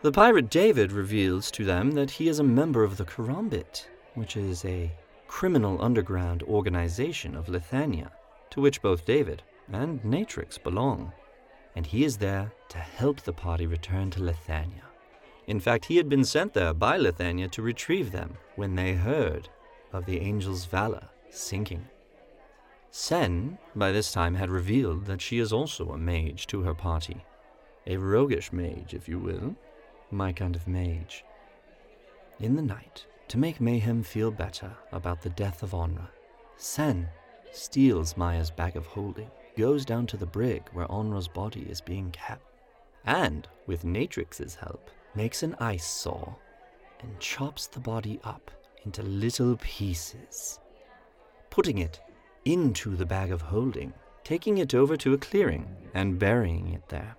The 0.02 0.12
pirate 0.12 0.48
David 0.48 0.92
reveals 0.92 1.50
to 1.50 1.64
them 1.64 1.90
that 1.92 2.12
he 2.12 2.28
is 2.28 2.38
a 2.38 2.44
member 2.44 2.84
of 2.84 2.96
the 2.96 3.04
Karambit, 3.04 3.88
which 4.14 4.36
is 4.36 4.64
a 4.64 4.92
criminal 5.26 5.82
underground 5.82 6.42
organization 6.44 7.36
of 7.36 7.48
Lithania, 7.48 8.10
to 8.50 8.60
which 8.60 8.80
both 8.80 9.04
David 9.04 9.42
and 9.72 10.02
Natrix 10.02 10.56
belong, 10.56 11.12
and 11.76 11.86
he 11.86 12.04
is 12.04 12.16
there 12.16 12.52
to 12.68 12.78
help 12.78 13.20
the 13.20 13.32
party 13.32 13.66
return 13.66 14.10
to 14.10 14.20
Lithania. 14.20 14.84
In 15.46 15.60
fact, 15.60 15.86
he 15.86 15.96
had 15.96 16.08
been 16.08 16.24
sent 16.24 16.54
there 16.54 16.72
by 16.72 16.96
Lithania 16.96 17.50
to 17.50 17.62
retrieve 17.62 18.12
them 18.12 18.36
when 18.56 18.76
they 18.76 18.94
heard 18.94 19.48
of 19.92 20.06
the 20.06 20.20
Angel's 20.20 20.64
Valor 20.64 21.08
sinking. 21.30 21.86
Sen, 22.90 23.56
by 23.76 23.92
this 23.92 24.12
time, 24.12 24.34
had 24.34 24.50
revealed 24.50 25.06
that 25.06 25.20
she 25.20 25.38
is 25.38 25.52
also 25.52 25.90
a 25.90 25.98
mage 25.98 26.46
to 26.48 26.62
her 26.62 26.74
party. 26.74 27.24
A 27.86 27.96
roguish 27.96 28.52
mage, 28.52 28.94
if 28.94 29.08
you 29.08 29.18
will. 29.18 29.54
My 30.10 30.32
kind 30.32 30.56
of 30.56 30.66
mage. 30.66 31.24
In 32.40 32.56
the 32.56 32.62
night, 32.62 33.06
to 33.28 33.38
make 33.38 33.60
Mayhem 33.60 34.02
feel 34.02 34.30
better 34.30 34.72
about 34.90 35.22
the 35.22 35.30
death 35.30 35.62
of 35.62 35.70
Onra, 35.70 36.08
Sen 36.56 37.08
steals 37.52 38.16
Maya's 38.16 38.50
bag 38.50 38.76
of 38.76 38.86
holding, 38.86 39.30
goes 39.56 39.84
down 39.84 40.06
to 40.08 40.16
the 40.16 40.26
brig 40.26 40.62
where 40.72 40.86
Onra's 40.86 41.28
body 41.28 41.62
is 41.68 41.80
being 41.80 42.10
kept, 42.10 42.44
and, 43.04 43.46
with 43.66 43.84
Natrix's 43.84 44.56
help, 44.56 44.90
makes 45.14 45.42
an 45.42 45.54
ice 45.60 45.86
saw 45.86 46.34
and 47.00 47.18
chops 47.20 47.66
the 47.66 47.80
body 47.80 48.20
up 48.24 48.50
into 48.84 49.02
little 49.02 49.56
pieces 49.56 50.58
putting 51.50 51.78
it 51.78 52.00
into 52.44 52.96
the 52.96 53.06
bag 53.06 53.30
of 53.30 53.42
holding, 53.42 53.92
taking 54.24 54.58
it 54.58 54.74
over 54.74 54.96
to 54.96 55.12
a 55.12 55.18
clearing, 55.18 55.66
and 55.94 56.18
burying 56.18 56.72
it 56.72 56.88
there. 56.88 57.16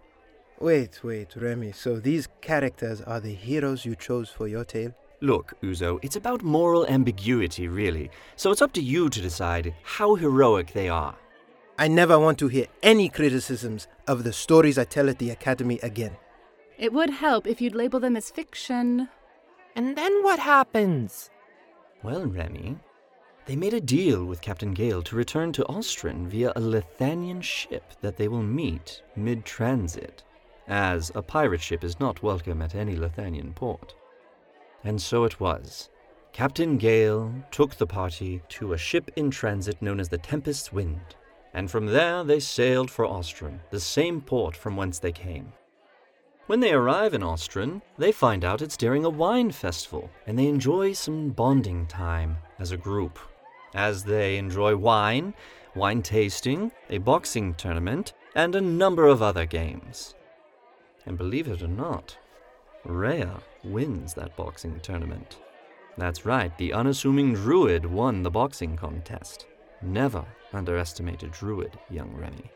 Wait, 0.60 1.04
wait, 1.04 1.36
Remy. 1.36 1.72
So 1.72 2.00
these 2.00 2.28
characters 2.42 3.02
are 3.02 3.20
the 3.20 3.34
heroes 3.34 3.86
you 3.86 3.96
chose 3.96 4.30
for 4.30 4.48
your 4.48 4.64
tale? 4.64 4.94
Look, 5.20 5.54
Uzo, 5.62 6.00
it's 6.02 6.16
about 6.16 6.42
moral 6.44 6.86
ambiguity, 6.88 7.68
really, 7.68 8.10
so 8.36 8.52
it's 8.52 8.62
up 8.62 8.74
to 8.74 8.82
you 8.82 9.10
to 9.10 9.22
decide 9.22 9.74
how 9.84 10.16
heroic 10.16 10.74
they 10.74 10.90
are. 10.90 11.16
I 11.78 11.88
never 11.88 12.20
want 12.20 12.38
to 12.40 12.48
hear 12.48 12.68
any 12.84 13.10
criticisms 13.10 13.88
of 14.08 14.24
the 14.24 14.34
stories 14.34 14.78
I 14.78 14.84
tell 14.84 15.10
at 15.10 15.20
the 15.20 15.32
Academy 15.32 15.80
again. 15.84 16.16
It 16.78 16.94
would 16.94 17.10
help 17.10 17.46
if 17.46 17.62
you'd 17.62 17.76
label 17.76 18.00
them 18.00 18.16
as 18.16 18.32
fiction. 18.32 19.10
And 19.76 19.96
then 19.96 20.24
what 20.24 20.40
happens? 20.40 21.30
Well, 22.04 22.26
Remy, 22.26 22.78
they 23.46 23.56
made 23.56 23.74
a 23.74 23.82
deal 23.82 24.24
with 24.24 24.42
Captain 24.42 24.74
Gale 24.74 25.02
to 25.02 25.16
return 25.16 25.52
to 25.54 25.64
Ostrin 25.66 26.28
via 26.28 26.52
a 26.56 26.62
Lithanian 26.62 27.42
ship 27.42 27.84
that 28.02 28.16
they 28.16 28.28
will 28.28 28.44
meet 28.44 29.02
mid 29.16 29.46
transit, 29.46 30.24
as 30.68 31.12
a 31.16 31.24
pirate 31.24 31.62
ship 31.62 31.84
is 31.84 32.00
not 32.00 32.22
welcome 32.22 32.62
at 32.62 32.76
any 32.76 32.96
Lithanian 32.96 33.54
port. 33.56 33.96
And 34.84 35.02
so 35.02 35.24
it 35.24 35.40
was. 35.40 35.90
Captain 36.34 36.78
Gale 36.78 37.34
took 37.50 37.76
the 37.76 37.88
party 37.88 38.42
to 38.50 38.74
a 38.74 38.78
ship 38.78 39.10
in 39.16 39.32
transit 39.32 39.82
known 39.82 40.00
as 40.00 40.10
the 40.10 40.18
Tempest's 40.20 40.72
Wind, 40.72 41.16
and 41.54 41.70
from 41.70 41.88
there 41.88 42.24
they 42.24 42.40
sailed 42.40 42.92
for 42.92 43.06
Ostrin, 43.06 43.60
the 43.72 43.80
same 43.80 44.22
port 44.22 44.56
from 44.56 44.78
whence 44.78 45.00
they 45.00 45.12
came. 45.12 45.52
When 46.46 46.60
they 46.60 46.74
arrive 46.74 47.14
in 47.14 47.22
Ostrin, 47.22 47.82
they 47.98 48.12
find 48.12 48.46
out 48.46 48.62
it's 48.62 48.78
during 48.78 49.04
a 49.04 49.10
wine 49.10 49.52
festival, 49.52 50.10
and 50.28 50.38
they 50.38 50.48
enjoy 50.48 50.94
some 50.94 51.30
bonding 51.30 51.86
time 51.88 52.38
as 52.60 52.72
a 52.72 52.78
group 52.78 53.18
as 53.74 54.04
they 54.04 54.38
enjoy 54.38 54.76
wine, 54.76 55.34
wine 55.76 56.02
tasting, 56.02 56.72
a 56.90 56.98
boxing 56.98 57.54
tournament, 57.54 58.14
and 58.36 58.56
a 58.56 58.62
number 58.62 59.08
of 59.08 59.22
other 59.22 59.46
games. 59.46 60.16
And 61.06 61.18
believe 61.18 61.48
it 61.48 61.62
or 61.62 61.68
not, 61.68 62.18
Rhea 62.86 63.42
wins 63.64 64.14
that 64.14 64.36
boxing 64.36 64.80
tournament. 64.80 65.38
That's 65.98 66.26
right, 66.26 66.56
the 66.58 66.74
unassuming 66.74 67.34
Druid 67.34 67.86
won 67.86 68.24
the 68.24 68.32
boxing 68.32 68.76
contest. 68.76 69.46
Never 69.82 70.26
underestimate 70.54 71.24
a 71.24 71.28
Druid, 71.28 71.78
young 71.90 72.14
Remy. 72.14 72.50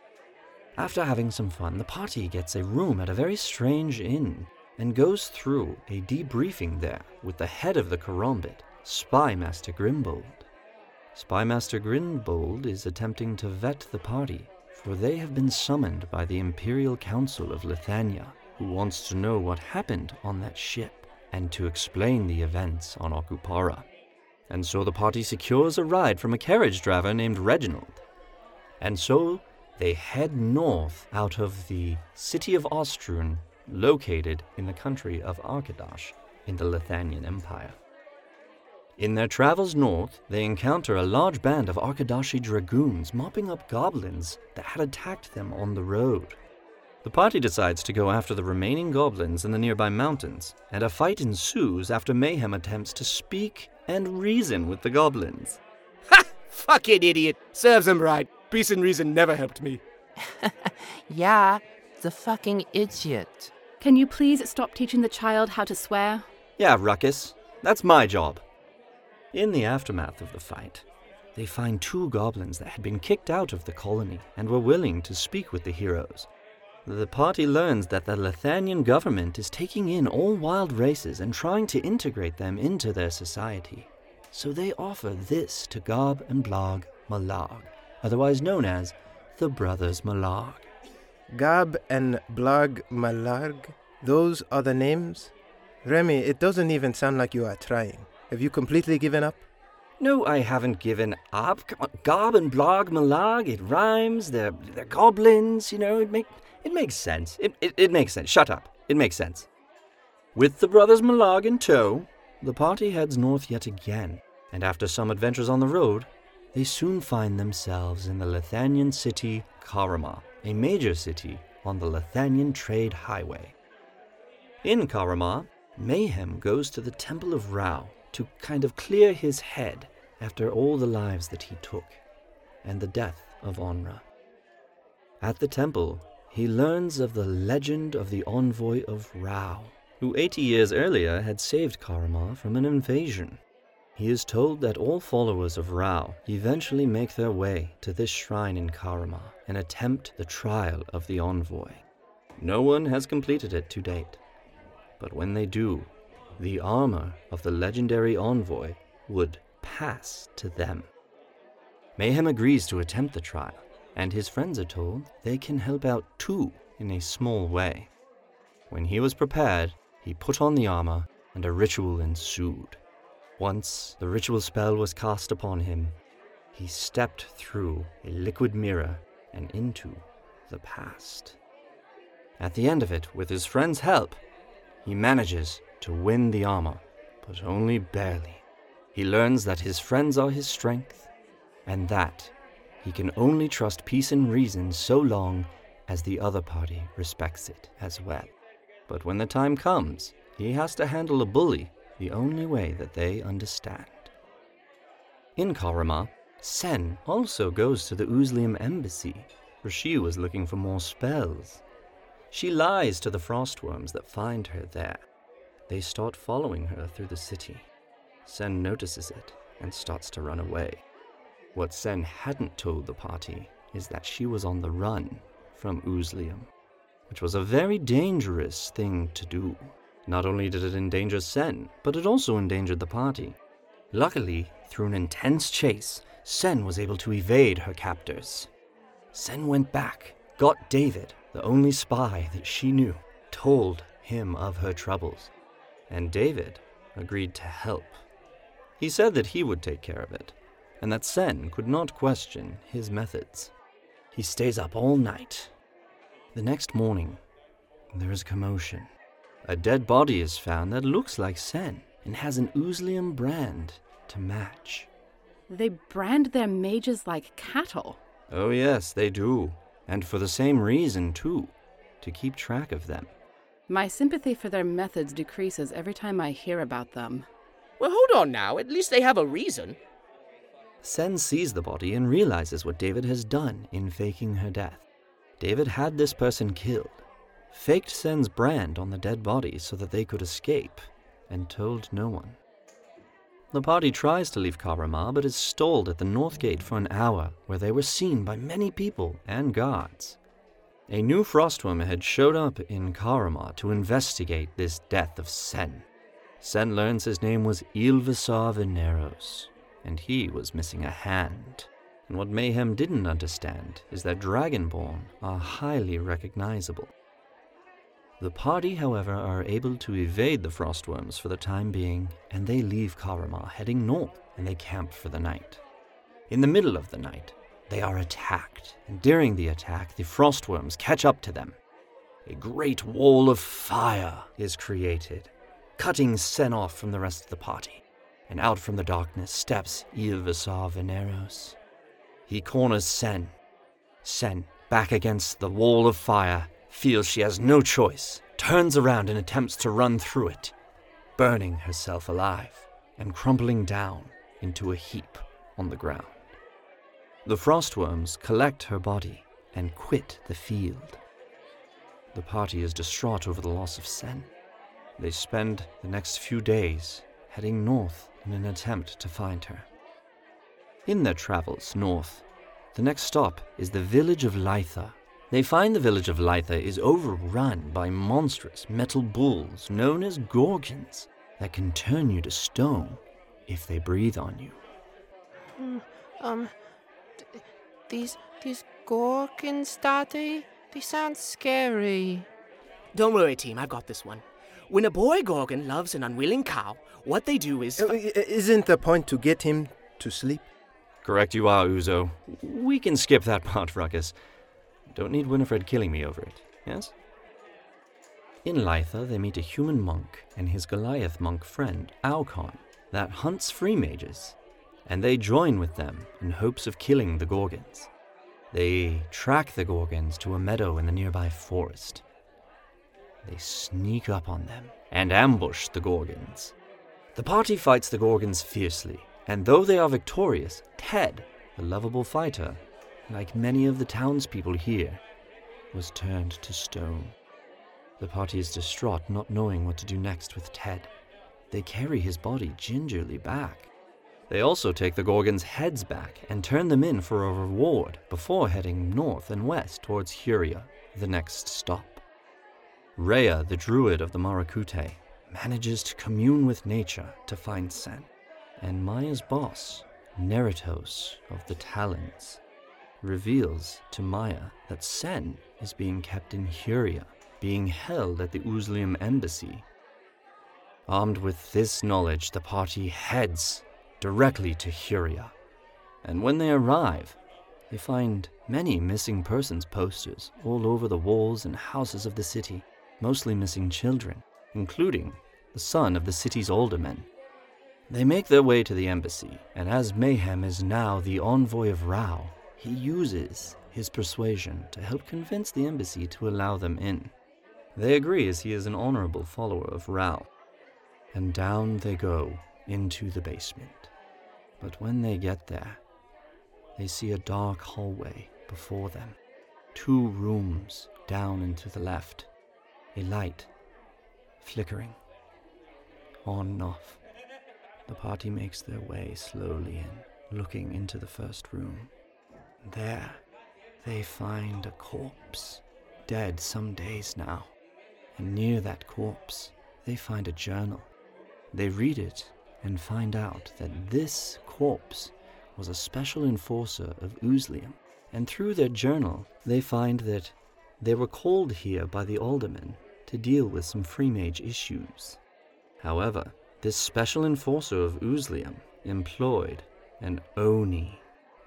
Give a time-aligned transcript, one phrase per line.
[0.77, 4.45] After having some fun, the party gets a room at a very strange inn
[4.77, 10.44] and goes through a debriefing there with the head of the Karambit, Spy Master Grimbold.
[11.15, 16.39] Spymaster Grimbold is attempting to vet the party, for they have been summoned by the
[16.39, 18.25] Imperial Council of Lithania,
[18.57, 23.13] who wants to know what happened on that ship and to explain the events on
[23.13, 23.81] Okupara.
[24.49, 28.01] And so the party secures a ride from a carriage driver named Reginald.
[28.81, 29.39] And so
[29.77, 33.37] they head north out of the city of Ostrin,
[33.71, 36.11] located in the country of Arkadash
[36.45, 37.73] in the Lithanian Empire.
[38.97, 44.37] In their travels north, they encounter a large band of Arkadashi dragoons mopping up goblins
[44.55, 46.35] that had attacked them on the road.
[47.03, 50.89] The party decides to go after the remaining goblins in the nearby mountains, and a
[50.89, 55.59] fight ensues after Mayhem attempts to speak and reason with the goblins.
[56.09, 56.23] Ha!
[56.49, 57.35] Fucking idiot!
[57.51, 58.27] Serves him right.
[58.49, 59.81] Peace and reason never helped me.
[61.09, 61.59] Yeah,
[62.01, 63.51] the fucking idiot.
[63.79, 66.23] Can you please stop teaching the child how to swear?
[66.57, 68.39] Yeah, Ruckus, that's my job.
[69.35, 70.81] In the aftermath of the fight,
[71.35, 75.01] they find two goblins that had been kicked out of the colony and were willing
[75.01, 76.27] to speak with the heroes.
[76.87, 81.67] The party learns that the Lithanian government is taking in all wild races and trying
[81.67, 83.89] to integrate them into their society.
[84.31, 87.61] So they offer this to Garb and Blag Malag,
[88.03, 88.93] otherwise known as
[89.35, 90.53] the Brothers Malag.
[91.35, 93.65] Gab and Blag Malarg,
[94.01, 95.31] those are the names?
[95.83, 97.97] Remy, it doesn't even sound like you are trying.
[98.31, 99.35] Have you completely given up?
[99.99, 101.67] No, I haven't given up.
[101.67, 104.31] Come on, Garb and Blag Malag, it rhymes.
[104.31, 106.25] They're, they're goblins, you know, it, make,
[106.63, 107.37] it makes sense.
[107.39, 108.29] It, it, it makes sense.
[108.29, 108.75] Shut up.
[108.89, 109.47] It makes sense.
[110.35, 112.07] With the brothers Malag in tow,
[112.41, 114.19] the party heads north yet again,
[114.51, 116.05] and after some adventures on the road,
[116.53, 122.53] they soon find themselves in the Lithanian city Karama, a major city on the Lithanian
[122.53, 123.53] trade highway.
[124.63, 125.45] In Karama,
[125.77, 129.89] Mayhem goes to the Temple of Rao to kind of clear his head
[130.21, 131.83] after all the lives that he took
[132.63, 133.99] and the death of Onra.
[135.21, 135.99] At the temple,
[136.29, 139.65] he learns of the legend of the envoy of Rao,
[139.99, 143.37] who 80 years earlier had saved Karama from an invasion.
[143.95, 148.55] He is told that all followers of Rao eventually make their way to this shrine
[148.55, 151.71] in Karama and attempt the trial of the envoy.
[152.41, 154.17] No one has completed it to date,
[154.99, 155.85] but when they do,
[156.39, 158.73] the armor of the legendary envoy
[159.07, 160.83] would pass to them.
[161.97, 163.57] Mayhem agrees to attempt the trial,
[163.95, 167.87] and his friends are told they can help out too in a small way.
[168.69, 172.77] When he was prepared, he put on the armor, and a ritual ensued.
[173.39, 175.87] Once the ritual spell was cast upon him,
[176.51, 178.97] he stepped through a liquid mirror
[179.33, 179.93] and into
[180.49, 181.35] the past.
[182.39, 184.15] At the end of it, with his friend's help,
[184.85, 186.79] he manages to win the armor,
[187.27, 188.35] but only barely.
[188.93, 191.07] He learns that his friends are his strength,
[191.67, 192.27] and that
[192.83, 195.45] he can only trust peace and reason so long
[195.87, 198.25] as the other party respects it as well.
[198.87, 201.69] But when the time comes, he has to handle a bully
[201.99, 203.85] the only way that they understand.
[205.37, 206.09] In Karama,
[206.41, 209.23] Sen also goes to the Uzlium embassy,
[209.61, 211.61] where she was looking for more spells.
[212.31, 214.97] She lies to the frostworms that find her there.
[215.67, 217.57] They start following her through the city.
[218.25, 220.71] Sen notices it and starts to run away.
[221.55, 225.19] What Sen hadn't told the party is that she was on the run
[225.55, 226.41] from Uzlium,
[227.09, 229.55] which was a very dangerous thing to do.
[230.05, 233.33] Not only did it endanger Sen, but it also endangered the party.
[233.91, 238.49] Luckily, through an intense chase, Sen was able to evade her captors.
[239.13, 242.93] Sen went back, got David, the only spy that she knew,
[243.31, 245.31] told him of her troubles,
[245.89, 246.59] and David
[246.95, 247.85] agreed to help.
[248.79, 250.33] He said that he would take care of it,
[250.81, 253.51] and that Sen could not question his methods.
[254.15, 255.49] He stays up all night.
[256.33, 257.17] The next morning,
[257.95, 258.87] there is commotion.
[259.47, 263.73] A dead body is found that looks like Sen and has an Uzlium brand
[264.09, 264.87] to match.
[265.49, 267.97] They brand their mages like cattle.
[268.31, 269.53] Oh, yes, they do.
[269.87, 271.47] And for the same reason, too
[272.05, 273.07] to keep track of them.
[273.67, 277.25] My sympathy for their methods decreases every time I hear about them.
[277.79, 278.59] Well, hold on now.
[278.59, 279.75] At least they have a reason.
[280.81, 284.77] Sen sees the body and realizes what David has done in faking her death.
[285.39, 286.87] David had this person killed,
[287.51, 290.79] faked Sen's brand on the dead body so that they could escape,
[291.31, 292.35] and told no one.
[293.51, 296.87] The party tries to leave Karama but is stalled at the north gate for an
[296.91, 300.17] hour, where they were seen by many people and guards.
[300.87, 305.81] A new frostworm had showed up in Karama to investigate this death of Sen.
[306.39, 309.47] Sen learns his name was Ilvisar Veneros,
[309.83, 311.65] and he was missing a hand.
[312.07, 316.87] And what Mayhem didn't understand is that Dragonborn are highly recognizable.
[318.21, 322.61] The party, however, are able to evade the frostworms for the time being, and they
[322.61, 325.59] leave Karama, heading north, and they camp for the night.
[326.29, 327.33] In the middle of the night,
[327.69, 331.53] they are attacked, and during the attack, the frostworms catch up to them.
[332.27, 335.29] A great wall of fire is created,
[335.77, 337.83] cutting Sen off from the rest of the party,
[338.29, 341.55] and out from the darkness steps Ilvisar Veneros.
[342.25, 343.29] He corners Sen.
[344.03, 349.17] Sen, back against the wall of fire, feels she has no choice, turns around and
[349.17, 350.53] attempts to run through it,
[351.17, 354.03] burning herself alive and crumbling down
[354.41, 355.17] into a heap
[355.57, 356.05] on the ground.
[357.27, 359.23] The frostworms collect her body
[359.55, 360.99] and quit the field.
[362.13, 364.23] The party is distraught over the loss of Sen.
[364.99, 369.59] They spend the next few days heading north in an attempt to find her.
[370.85, 372.23] In their travels north,
[372.75, 374.93] the next stop is the village of Litha.
[375.31, 381.07] They find the village of Litha is overrun by monstrous metal bulls known as gorgons
[381.39, 382.97] that can turn you to stone
[383.47, 384.51] if they breathe on you.
[386.21, 386.64] Um, th-
[387.89, 392.25] these these Gorkins, Daddy, they sound scary.
[392.95, 393.57] Don't worry, team.
[393.57, 394.21] I've got this one.
[394.69, 397.81] When a boy Gorgon loves an unwilling cow, what they do is.
[397.81, 399.69] Uh, Isn't the point to get him
[399.99, 400.41] to sleep?
[401.03, 402.09] Correct you are, Uzo.
[402.41, 404.13] We can skip that part, Ruckus.
[404.95, 406.93] Don't need Winifred killing me over it, yes?
[408.43, 412.57] In Litha, they meet a human monk and his Goliath monk friend, Aukon,
[412.91, 414.35] that hunts free mages,
[414.87, 417.87] and they join with them in hopes of killing the Gorgons.
[418.53, 422.03] They track the Gorgons to a meadow in the nearby forest.
[423.27, 426.53] they sneak up on them and ambush the Gorgons.
[427.15, 431.23] The party fights the Gorgons fiercely, and though they are victorious, Ted,
[431.57, 432.55] the lovable fighter,
[433.09, 434.99] like many of the townspeople here,
[435.73, 437.07] was turned to stone.
[437.99, 440.87] The party is distraught, not knowing what to do next with Ted.
[441.51, 443.69] They carry his body gingerly back.
[444.27, 448.49] They also take the Gorgons' heads back and turn them in for a reward before
[448.49, 450.63] heading north and west towards Huria,
[450.95, 452.01] the next stop.
[452.97, 454.91] Rhea, the druid of the Marakute,
[455.31, 458.03] manages to commune with nature to find Sen,
[458.61, 459.83] and Maya's boss,
[460.19, 462.39] Neritos of the Talons,
[463.03, 467.03] reveals to Maya that Sen is being kept in Huria,
[467.39, 469.63] being held at the Uzlium embassy.
[470.87, 473.63] Armed with this knowledge, the party heads
[474.05, 475.31] directly to Huria,
[476.03, 477.17] and when they arrive,
[477.71, 482.63] they find many missing persons posters all over the walls and houses of the city,
[483.01, 484.21] mostly missing children,
[484.53, 485.11] including
[485.53, 487.03] the son of the city's alderman.
[487.89, 491.87] They make their way to the embassy, and as Mayhem is now the envoy of
[491.87, 497.09] Rao, he uses his persuasion to help convince the embassy to allow them in.
[497.75, 500.27] They agree as he is an honorable follower of Rao.
[501.15, 502.37] And down they go
[502.67, 503.69] into the basement.
[504.61, 505.77] But when they get there,
[506.77, 509.15] they see a dark hallway before them.
[509.73, 512.25] Two rooms down and to the left.
[512.97, 513.45] A light
[514.43, 514.93] flickering
[516.25, 516.97] on and off.
[517.87, 521.77] The party makes their way slowly in, looking into the first room.
[522.71, 523.11] There,
[523.85, 525.61] they find a corpse,
[526.07, 527.45] dead some days now.
[528.17, 529.51] And near that corpse,
[529.85, 530.81] they find a journal.
[531.53, 532.31] They read it
[532.65, 535.11] and find out that this corpse
[535.55, 537.73] was a special enforcer of Uzlium.
[538.11, 540.31] And through their journal, they find that
[540.81, 545.17] they were called here by the aldermen to deal with some free mage issues.
[545.79, 549.61] However, this special enforcer of Uzlium employed
[550.01, 550.99] an Oni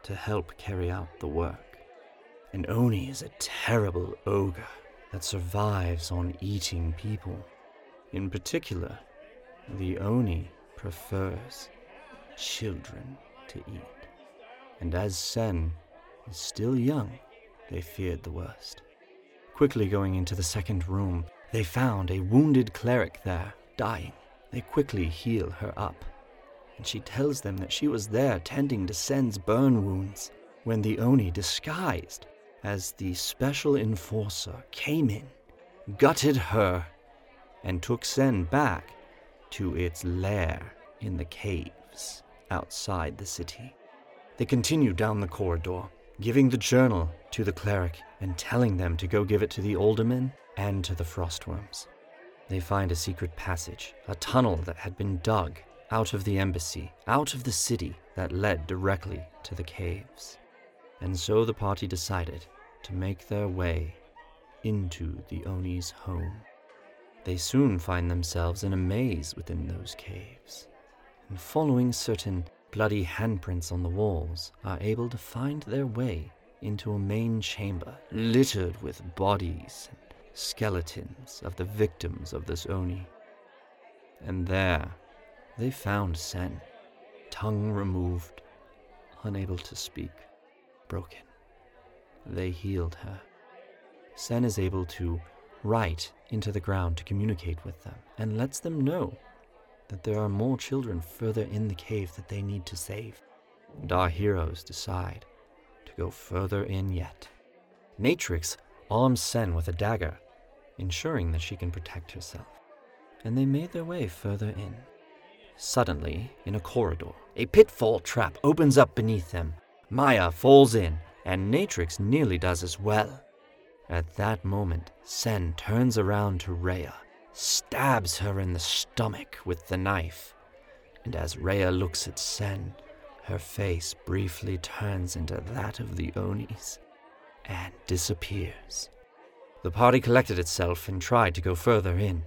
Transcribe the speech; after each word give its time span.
to 0.05 0.14
help 0.14 0.57
carry 0.57 0.91
out 0.91 1.19
the 1.19 1.27
work. 1.27 1.79
An 2.53 2.64
Oni 2.69 3.11
is 3.11 3.23
a 3.23 3.31
terrible 3.41 4.14
ogre 4.25 4.73
that 5.12 5.25
survives 5.25 6.12
on 6.12 6.37
eating 6.41 6.95
people. 6.97 7.45
In 8.12 8.31
particular, 8.31 8.97
the 9.79 9.99
Oni 9.99 10.49
prefers 10.79 11.68
children 12.37 13.18
to 13.49 13.59
eat. 13.59 14.09
And 14.81 14.95
as 14.95 15.18
Sen 15.18 15.72
is 16.31 16.37
still 16.37 16.79
young, 16.79 17.18
they 17.68 17.81
feared 17.81 18.22
the 18.22 18.31
worst. 18.31 18.83
Quickly 19.55 19.89
going 19.89 20.14
into 20.14 20.37
the 20.37 20.43
second 20.43 20.89
room, 20.89 21.24
they 21.53 21.64
found 21.64 22.11
a 22.11 22.20
wounded 22.20 22.72
cleric 22.72 23.20
there, 23.24 23.53
dying. 23.76 24.12
They 24.53 24.61
quickly 24.61 25.07
heal 25.07 25.51
her 25.51 25.74
up, 25.76 26.05
and 26.76 26.87
she 26.87 27.01
tells 27.01 27.41
them 27.41 27.57
that 27.57 27.72
she 27.72 27.89
was 27.89 28.07
there 28.07 28.39
tending 28.39 28.87
to 28.87 28.95
Sen's 28.95 29.37
burn 29.37 29.85
wounds 29.85 30.31
when 30.62 30.81
the 30.81 31.01
Oni, 31.01 31.33
disguised 31.33 32.26
as 32.62 32.93
the 32.93 33.14
special 33.14 33.74
enforcer, 33.74 34.64
came 34.70 35.11
in, 35.11 35.26
gutted 35.99 36.37
her, 36.37 36.87
and 37.64 37.83
took 37.83 38.05
Sen 38.05 38.45
back 38.45 38.95
to 39.51 39.76
its 39.76 40.05
lair 40.05 40.72
in 41.01 41.16
the 41.16 41.24
caves 41.24 42.22
outside 42.51 43.16
the 43.16 43.26
city. 43.26 43.74
They 44.36 44.44
continue 44.44 44.92
down 44.92 45.20
the 45.20 45.28
corridor, 45.28 45.82
giving 46.20 46.49
the 46.49 46.57
journal 46.57 47.11
to 47.32 47.44
the 47.44 47.53
cleric 47.53 47.99
and 48.20 48.36
telling 48.38 48.76
them 48.76 48.96
to 48.96 49.07
go 49.07 49.24
give 49.24 49.42
it 49.42 49.51
to 49.51 49.61
the 49.61 49.76
aldermen 49.76 50.32
and 50.57 50.84
to 50.84 50.94
the 50.94 51.05
frostworms. 51.05 51.86
They 52.49 52.61
find 52.61 52.90
a 52.90 52.96
secret 52.96 53.34
passage, 53.36 53.94
a 54.09 54.14
tunnel 54.14 54.57
that 54.64 54.76
had 54.76 54.96
been 54.96 55.18
dug 55.22 55.59
out 55.90 56.14
of 56.14 56.24
the 56.24 56.38
embassy, 56.38 56.92
out 57.07 57.34
of 57.34 57.44
the 57.44 57.53
city 57.53 57.96
that 58.14 58.32
led 58.32 58.66
directly 58.66 59.22
to 59.44 59.55
the 59.55 59.62
caves. 59.62 60.38
And 61.01 61.18
so 61.18 61.44
the 61.44 61.55
party 61.55 61.86
decided 61.86 62.46
to 62.84 62.94
make 62.94 63.28
their 63.28 63.49
way 63.49 63.94
into 64.64 65.18
the 65.28 65.44
Oni's 65.44 65.90
home. 65.90 66.32
They 67.29 67.37
soon 67.37 67.79
find 67.79 68.11
themselves 68.11 68.64
in 68.64 68.72
a 68.72 68.76
maze 68.79 69.37
within 69.37 69.66
those 69.66 69.95
caves, 69.99 70.66
and 71.29 71.39
following 71.39 71.93
certain 71.93 72.47
bloody 72.70 73.05
handprints 73.05 73.70
on 73.70 73.83
the 73.83 73.89
walls, 73.91 74.53
are 74.64 74.79
able 74.81 75.11
to 75.11 75.18
find 75.18 75.62
their 75.64 75.87
way 75.87 76.33
into 76.62 76.93
a 76.93 76.99
main 76.99 77.43
chamber 77.43 77.95
littered 78.12 78.81
with 78.81 79.14
bodies 79.14 79.91
and 79.91 80.14
skeletons 80.33 81.43
of 81.45 81.55
the 81.57 81.66
victims 81.66 82.33
of 82.33 82.47
this 82.47 82.64
Oni. 82.64 83.07
And 84.24 84.47
there 84.47 84.91
they 85.59 85.70
found 85.70 86.16
Sen, 86.16 86.59
tongue 87.29 87.72
removed, 87.72 88.41
unable 89.24 89.59
to 89.59 89.76
speak, 89.76 90.16
broken. 90.89 91.26
They 92.24 92.53
healed 92.53 92.95
her. 92.95 93.20
Sen 94.14 94.47
is 94.47 94.59
able 94.59 94.87
to 94.87 95.20
write 95.62 96.11
into 96.31 96.53
the 96.53 96.61
ground 96.61 96.97
to 96.97 97.05
communicate 97.05 97.64
with 97.64 97.83
them 97.85 97.95
and 98.18 98.37
lets 98.37 98.61
them 98.61 98.81
know 98.81 99.16
that 99.89 100.03
there 100.03 100.18
are 100.18 100.29
more 100.29 100.59
children 100.59 101.01
further 101.01 101.43
in 101.43 101.68
the 101.68 101.74
cave 101.74 102.14
that 102.14 102.29
they 102.29 102.43
need 102.43 102.66
to 102.66 102.76
save. 102.76 103.20
And 103.81 103.93
our 103.93 104.09
heroes 104.09 104.62
decide 104.62 105.24
to 105.87 105.93
go 105.97 106.11
further 106.11 106.64
in 106.64 106.93
yet. 106.93 107.29
Natrix 108.01 108.57
arms 108.91 109.22
Sen 109.22 109.55
with 109.55 109.68
a 109.68 109.72
dagger, 109.72 110.18
ensuring 110.79 111.33
that 111.33 111.43
she 111.43 111.57
can 111.57 111.70
protect 111.70 112.12
herself. 112.12 112.47
And 113.24 113.37
they 113.37 113.47
made 113.47 113.72
their 113.72 113.85
way 113.85 114.07
further 114.07 114.51
in. 114.51 114.74
Suddenly, 115.57 116.31
in 116.45 116.55
a 116.55 116.61
corridor, 116.61 117.12
a 117.37 117.47
pitfall 117.47 117.99
trap 118.01 118.39
opens 118.45 118.79
up 118.79 118.95
beneath 118.95 119.33
them. 119.33 119.55
Maya 119.91 120.31
falls 120.31 120.74
in, 120.74 120.99
and 121.24 121.53
Natrix 121.53 121.99
nearly 121.99 122.39
does 122.39 122.62
as 122.62 122.79
well. 122.79 123.24
At 123.91 124.16
that 124.16 124.45
moment, 124.45 124.93
Sen 125.03 125.55
turns 125.57 125.97
around 125.97 126.41
to 126.43 126.53
Rhea, 126.53 126.95
stabs 127.32 128.18
her 128.18 128.39
in 128.39 128.53
the 128.53 128.59
stomach 128.59 129.39
with 129.45 129.66
the 129.68 129.78
knife. 129.78 130.34
And 131.05 131.16
as 131.16 131.39
Rhea 131.39 131.70
looks 131.70 132.07
at 132.07 132.18
Sen, 132.18 132.74
her 133.24 133.39
face 133.39 133.95
briefly 134.05 134.59
turns 134.59 135.16
into 135.16 135.43
that 135.53 135.80
of 135.80 135.97
the 135.97 136.12
Onis 136.16 136.78
and 137.47 137.72
disappears. 137.86 138.91
The 139.62 139.70
party 139.70 140.01
collected 140.01 140.39
itself 140.39 140.89
and 140.89 141.01
tried 141.01 141.34
to 141.34 141.41
go 141.41 141.55
further 141.55 141.99
in. 141.99 142.22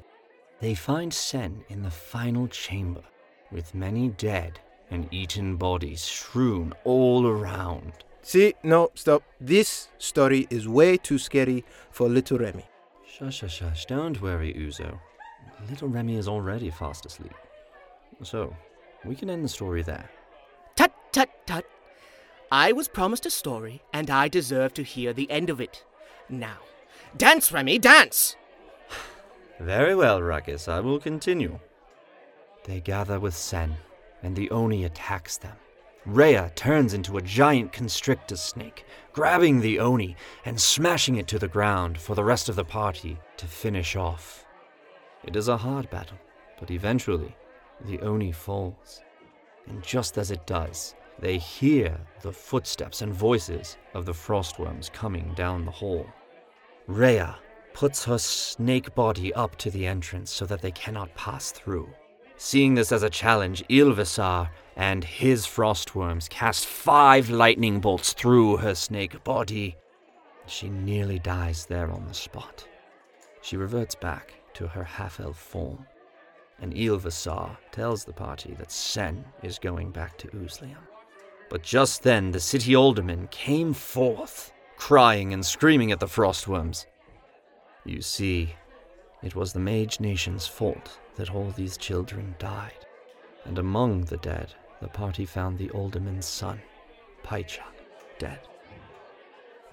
They 0.60 0.74
find 0.76 1.14
Sen 1.14 1.64
in 1.70 1.84
the 1.84 1.92
final 1.92 2.48
chamber, 2.48 3.04
with 3.52 3.76
many 3.76 4.10
dead 4.10 4.60
and 4.90 5.08
eaten 5.12 5.58
bodies 5.58 6.02
strewn 6.02 6.74
all 6.84 7.28
around. 7.28 7.94
See, 8.24 8.54
no, 8.64 8.92
stop. 8.94 9.24
This 9.40 9.90
story 9.98 10.48
is 10.50 10.68
way 10.68 10.98
too 10.98 11.18
scary 11.18 11.66
for 11.90 12.08
little 12.08 12.38
Remy. 12.38 12.66
Shush, 13.06 13.40
shush, 13.40 13.58
shush. 13.58 13.86
Don't 13.86 14.22
worry, 14.22 14.54
Uzo. 14.54 15.00
Little 15.70 15.88
Remy 15.88 16.18
is 16.18 16.28
already 16.28 16.70
fast 16.70 17.06
asleep. 17.06 17.34
So, 18.24 18.56
we 19.06 19.16
can 19.16 19.30
end 19.30 19.44
the 19.44 19.50
story 19.50 19.82
there. 19.82 20.10
Tut, 20.76 20.94
tut, 21.12 21.30
tut. 21.46 21.66
I 22.52 22.72
was 22.72 22.88
promised 22.88 23.26
a 23.26 23.32
story, 23.32 23.82
and 23.94 24.10
I 24.10 24.28
deserve 24.28 24.74
to 24.76 24.84
hear 24.84 25.14
the 25.14 25.30
end 25.32 25.50
of 25.50 25.60
it. 25.60 25.84
Now, 26.30 26.58
dance, 27.18 27.52
Remy, 27.52 27.80
dance! 27.80 28.36
Very 29.60 29.96
well, 29.96 30.22
Ruckus, 30.22 30.68
I 30.68 30.80
will 30.80 31.00
continue. 31.00 31.60
They 32.66 32.80
gather 32.82 33.20
with 33.20 33.36
Sen, 33.36 33.78
and 34.22 34.36
the 34.36 34.52
Oni 34.52 34.86
attacks 34.86 35.38
them. 35.38 35.56
Rhea 36.06 36.52
turns 36.56 36.94
into 36.96 37.18
a 37.18 37.22
giant 37.22 37.72
constrictor 37.72 38.36
snake, 38.36 38.86
grabbing 39.14 39.62
the 39.62 39.80
Oni 39.80 40.16
and 40.46 40.60
smashing 40.60 41.18
it 41.18 41.28
to 41.28 41.38
the 41.38 41.48
ground 41.48 42.00
for 42.00 42.16
the 42.16 42.24
rest 42.24 42.50
of 42.50 42.56
the 42.56 42.66
party 42.66 43.20
to 43.38 43.46
finish 43.46 43.96
off. 43.96 44.46
It 45.24 45.36
is 45.36 45.48
a 45.48 45.58
hard 45.58 45.90
battle, 45.92 46.18
but 46.60 46.72
eventually 46.72 47.36
the 47.86 48.00
Oni 48.00 48.32
falls. 48.32 49.04
And 49.68 49.84
just 49.84 50.18
as 50.18 50.32
it 50.32 50.48
does, 50.48 50.96
they 51.20 51.38
hear 51.38 52.00
the 52.22 52.34
footsteps 52.34 53.04
and 53.04 53.14
voices 53.14 53.78
of 53.94 54.06
the 54.06 54.14
frostworms 54.14 54.92
coming 54.92 55.34
down 55.36 55.66
the 55.66 55.72
hall. 55.72 56.08
Rhea 56.88 57.38
puts 57.74 58.04
her 58.06 58.18
snake 58.18 58.96
body 58.96 59.32
up 59.36 59.56
to 59.58 59.70
the 59.70 59.86
entrance 59.86 60.32
so 60.32 60.46
that 60.48 60.64
they 60.64 60.72
cannot 60.72 61.14
pass 61.14 61.52
through. 61.52 61.90
Seeing 62.38 62.74
this 62.74 62.92
as 62.92 63.04
a 63.04 63.10
challenge, 63.10 63.64
Ilvisar 63.70 64.50
and 64.76 65.04
his 65.04 65.46
frostworms 65.46 66.30
cast 66.30 66.66
five 66.66 67.30
lightning 67.30 67.80
bolts 67.80 68.14
through 68.14 68.58
her 68.58 68.76
snake 68.76 69.24
body. 69.24 69.76
She 70.48 70.70
nearly 70.70 71.20
dies 71.20 71.66
there 71.66 71.92
on 71.92 72.06
the 72.08 72.14
spot. 72.14 72.68
She 73.42 73.58
reverts 73.58 73.96
back 73.96 74.34
to 74.54 74.68
her 74.68 74.84
half 74.84 75.20
elf 75.20 75.38
form, 75.38 75.86
and 76.60 76.74
Ilvisar 76.74 77.58
tells 77.72 78.04
the 78.04 78.14
party 78.14 78.54
that 78.60 78.72
Sen 78.72 79.24
is 79.44 79.60
going 79.60 79.92
back 79.92 80.18
to 80.20 80.28
Uzlium. 80.30 80.78
But 81.50 81.64
just 81.64 82.04
then 82.04 82.32
the 82.32 82.40
city 82.40 82.76
alderman 82.76 83.28
came 83.30 83.74
forth, 83.74 84.54
crying 84.78 85.34
and 85.34 85.46
screaming 85.46 85.92
at 85.92 86.00
the 86.00 86.06
frostworms. 86.06 86.86
You 87.84 88.02
see, 88.02 88.56
it 89.22 89.36
was 89.36 89.54
the 89.54 89.60
Mage 89.60 90.00
Nation's 90.00 90.48
fault 90.48 91.00
that 91.16 91.34
all 91.34 91.52
these 91.52 91.78
children 91.78 92.36
died, 92.40 92.86
and 93.46 93.58
among 93.58 94.06
the 94.06 94.18
dead, 94.18 94.54
the 94.82 94.88
party 94.88 95.26
found 95.26 95.58
the 95.58 95.70
alderman's 95.72 96.26
son, 96.26 96.60
Paicha, 97.24 97.64
dead. 98.20 98.40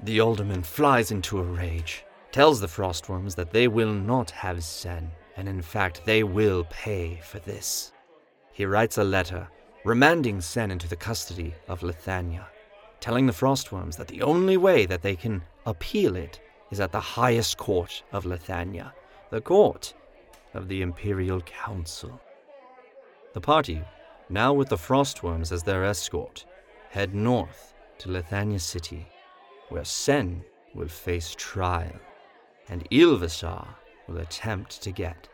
The 0.05 0.21
alderman 0.21 0.63
flies 0.63 1.11
into 1.11 1.39
a 1.39 1.43
rage, 1.43 2.05
tells 2.31 2.61
the 2.61 2.67
frostworms 2.67 3.35
that 3.35 3.51
they 3.51 3.67
will 3.67 3.93
not 3.93 4.31
have 4.31 4.63
Sen, 4.63 5.11
and 5.37 5.49
in 5.49 5.63
fact 5.63 6.03
they 6.05 6.23
will 6.23 6.65
pay 6.71 7.21
for 7.25 7.39
this. 7.41 7.93
He 8.53 8.65
writes 8.65 8.99
a 8.99 9.05
letter 9.05 9.49
remanding 9.85 10.41
Sen 10.41 10.71
into 10.71 10.89
the 10.89 10.97
custody 10.97 11.55
of 11.67 11.81
Lithania, 11.81 12.47
telling 13.01 13.27
the 13.27 13.33
frostworms 13.33 13.97
that 13.97 14.09
the 14.09 14.23
only 14.23 14.57
way 14.57 14.87
that 14.87 15.03
they 15.03 15.17
can 15.17 15.43
appeal 15.67 16.17
it 16.17 16.41
is 16.71 16.81
at 16.81 16.93
the 16.93 17.01
highest 17.01 17.57
court 17.57 18.03
of 18.13 18.25
Lithania, 18.25 18.93
the 19.31 19.41
court 19.41 19.95
of 20.55 20.69
the 20.69 20.83
Imperial 20.83 21.41
Council. 21.43 22.21
The 23.33 23.41
party, 23.41 23.83
now 24.29 24.53
with 24.53 24.69
the 24.69 24.77
frostworms 24.77 25.53
as 25.53 25.63
their 25.63 25.85
escort, 25.85 26.45
head 26.91 27.15
north 27.15 27.75
to 27.99 28.09
Lithania 28.09 28.61
City, 28.61 29.07
where 29.69 29.85
Sen 29.85 30.45
will 30.75 30.89
face 30.89 31.35
trial, 31.37 31.99
and 32.69 32.89
Ilvisar 32.91 33.67
will 34.07 34.19
attempt 34.19 34.83
to 34.83 34.91
get 34.91 35.29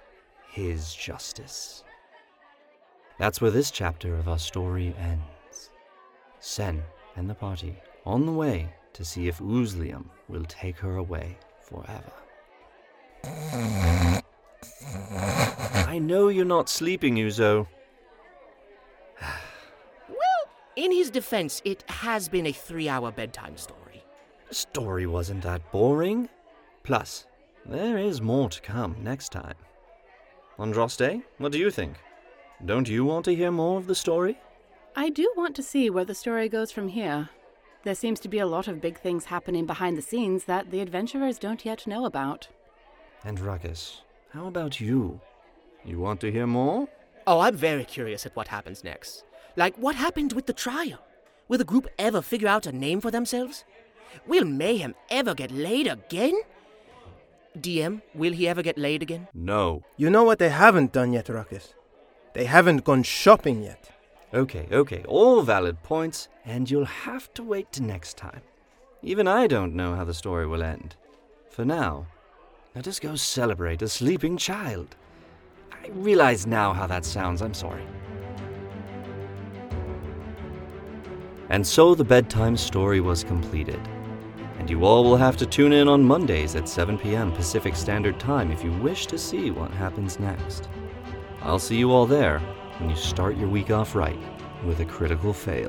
his 0.49 0.95
justice. 0.95 1.84
That's 3.18 3.40
where 3.40 3.51
this 3.51 3.70
chapter 3.70 4.16
of 4.16 4.28
our 4.28 4.38
story 4.38 4.95
ends. 4.99 5.70
Sen 6.40 6.82
and 7.16 7.28
the 7.28 7.34
party 7.34 7.76
on 8.05 8.26
the 8.26 8.32
way 8.32 8.74
to 8.92 9.05
see 9.05 9.28
if 9.28 9.38
Uzlium 9.38 10.07
will 10.28 10.45
take 10.45 10.78
her 10.78 10.97
away 10.97 11.38
forever. 11.61 12.12
I 15.86 15.99
know 16.01 16.28
you're 16.28 16.45
not 16.45 16.68
sleeping, 16.68 17.16
Uzo. 17.16 17.66
Well, 20.76 20.84
in 20.84 20.92
his 20.92 21.10
defense, 21.10 21.62
it 21.64 21.84
has 21.88 22.28
been 22.28 22.46
a 22.46 22.52
three 22.52 22.88
hour 22.88 23.10
bedtime 23.10 23.56
story. 23.56 24.02
The 24.48 24.54
story 24.54 25.06
wasn't 25.06 25.42
that 25.42 25.70
boring. 25.72 26.28
Plus, 26.82 27.26
there 27.64 27.98
is 27.98 28.20
more 28.20 28.48
to 28.50 28.60
come 28.60 28.96
next 29.00 29.32
time. 29.32 29.54
Andraste, 30.58 31.22
what 31.38 31.52
do 31.52 31.58
you 31.58 31.70
think? 31.70 31.96
Don't 32.64 32.88
you 32.88 33.04
want 33.04 33.24
to 33.24 33.34
hear 33.34 33.50
more 33.50 33.78
of 33.78 33.86
the 33.86 33.94
story? 33.94 34.38
I 34.96 35.10
do 35.10 35.32
want 35.36 35.56
to 35.56 35.62
see 35.62 35.90
where 35.90 36.04
the 36.04 36.14
story 36.14 36.48
goes 36.48 36.70
from 36.70 36.88
here. 36.88 37.30
There 37.82 37.94
seems 37.94 38.20
to 38.20 38.28
be 38.28 38.38
a 38.38 38.46
lot 38.46 38.68
of 38.68 38.80
big 38.80 38.98
things 38.98 39.26
happening 39.26 39.66
behind 39.66 39.98
the 39.98 40.02
scenes 40.02 40.44
that 40.44 40.70
the 40.70 40.80
adventurers 40.80 41.38
don't 41.38 41.64
yet 41.64 41.86
know 41.86 42.04
about. 42.04 42.48
And 43.24 43.40
Ruckus, 43.40 44.02
how 44.30 44.46
about 44.46 44.80
you? 44.80 45.20
You 45.84 45.98
want 45.98 46.20
to 46.20 46.30
hear 46.30 46.46
more? 46.46 46.88
Oh, 47.26 47.40
I'm 47.40 47.56
very 47.56 47.84
curious 47.84 48.24
at 48.24 48.36
what 48.36 48.48
happens 48.48 48.84
next. 48.84 49.24
Like, 49.57 49.76
what 49.76 49.94
happened 49.94 50.32
with 50.32 50.46
the 50.46 50.52
trial? 50.52 50.98
Will 51.48 51.59
the 51.59 51.64
group 51.64 51.88
ever 51.98 52.22
figure 52.22 52.48
out 52.48 52.66
a 52.66 52.72
name 52.72 53.00
for 53.00 53.11
themselves? 53.11 53.64
Will 54.26 54.44
Mayhem 54.44 54.94
ever 55.11 55.34
get 55.34 55.50
laid 55.50 55.86
again? 55.86 56.34
DM, 57.59 58.02
will 58.14 58.32
he 58.32 58.48
ever 58.48 58.62
get 58.62 58.78
laid 58.78 59.02
again? 59.02 59.28
No. 59.32 59.84
You 59.96 60.11
know 60.11 60.24
what 60.24 60.38
they 60.38 60.48
haven't 60.48 60.92
done 60.92 61.12
yet, 61.12 61.28
Ruckus? 61.28 61.74
They 62.32 62.46
haven't 62.46 62.84
gone 62.84 63.05
shopping 63.05 63.62
yet. 63.62 63.90
Okay, 64.32 64.66
okay, 64.72 65.05
all 65.07 65.42
valid 65.42 65.80
points, 65.84 66.28
and 66.44 66.68
you'll 66.68 66.84
have 66.84 67.32
to 67.34 67.44
wait 67.44 67.70
to 67.72 67.82
next 67.82 68.16
time. 68.16 68.40
Even 69.02 69.28
I 69.28 69.46
don't 69.46 69.76
know 69.76 69.94
how 69.94 70.02
the 70.02 70.14
story 70.14 70.46
will 70.46 70.62
end. 70.62 70.96
For 71.50 71.64
now, 71.64 72.07
let 72.74 72.88
us 72.88 72.98
go 72.98 73.14
celebrate 73.14 73.82
a 73.82 73.88
sleeping 73.88 74.36
child. 74.36 74.96
I 75.70 75.88
realize 75.90 76.48
now 76.48 76.72
how 76.72 76.88
that 76.88 77.05
sounds, 77.05 77.40
I'm 77.42 77.55
sorry. 77.55 77.84
And 81.51 81.66
so 81.66 81.95
the 81.95 82.05
bedtime 82.05 82.57
story 82.57 83.01
was 83.01 83.24
completed. 83.24 83.80
And 84.59 84.70
you 84.70 84.84
all 84.84 85.05
will 85.05 85.16
have 85.16 85.36
to 85.38 85.47
tune 85.47 85.72
in 85.72 85.88
on 85.88 86.03
Mondays 86.03 86.57
at 86.57 86.68
7 86.68 86.99
p.m. 86.99 87.32
Pacific 87.32 87.76
Standard 87.76 88.18
Time 88.18 88.51
if 88.51 88.64
you 88.64 88.72
wish 88.72 89.07
to 89.07 89.18
see 89.18 89.51
what 89.51 89.70
happens 89.70 90.18
next. 90.18 90.68
I'll 91.42 91.59
see 91.59 91.76
you 91.76 91.92
all 91.92 92.07
there 92.07 92.38
when 92.78 92.88
you 92.88 92.97
start 92.97 93.36
your 93.36 93.49
week 93.49 93.70
off 93.70 93.95
right 93.95 94.18
with 94.64 94.80
a 94.80 94.84
critical 94.86 95.32
fail. 95.32 95.68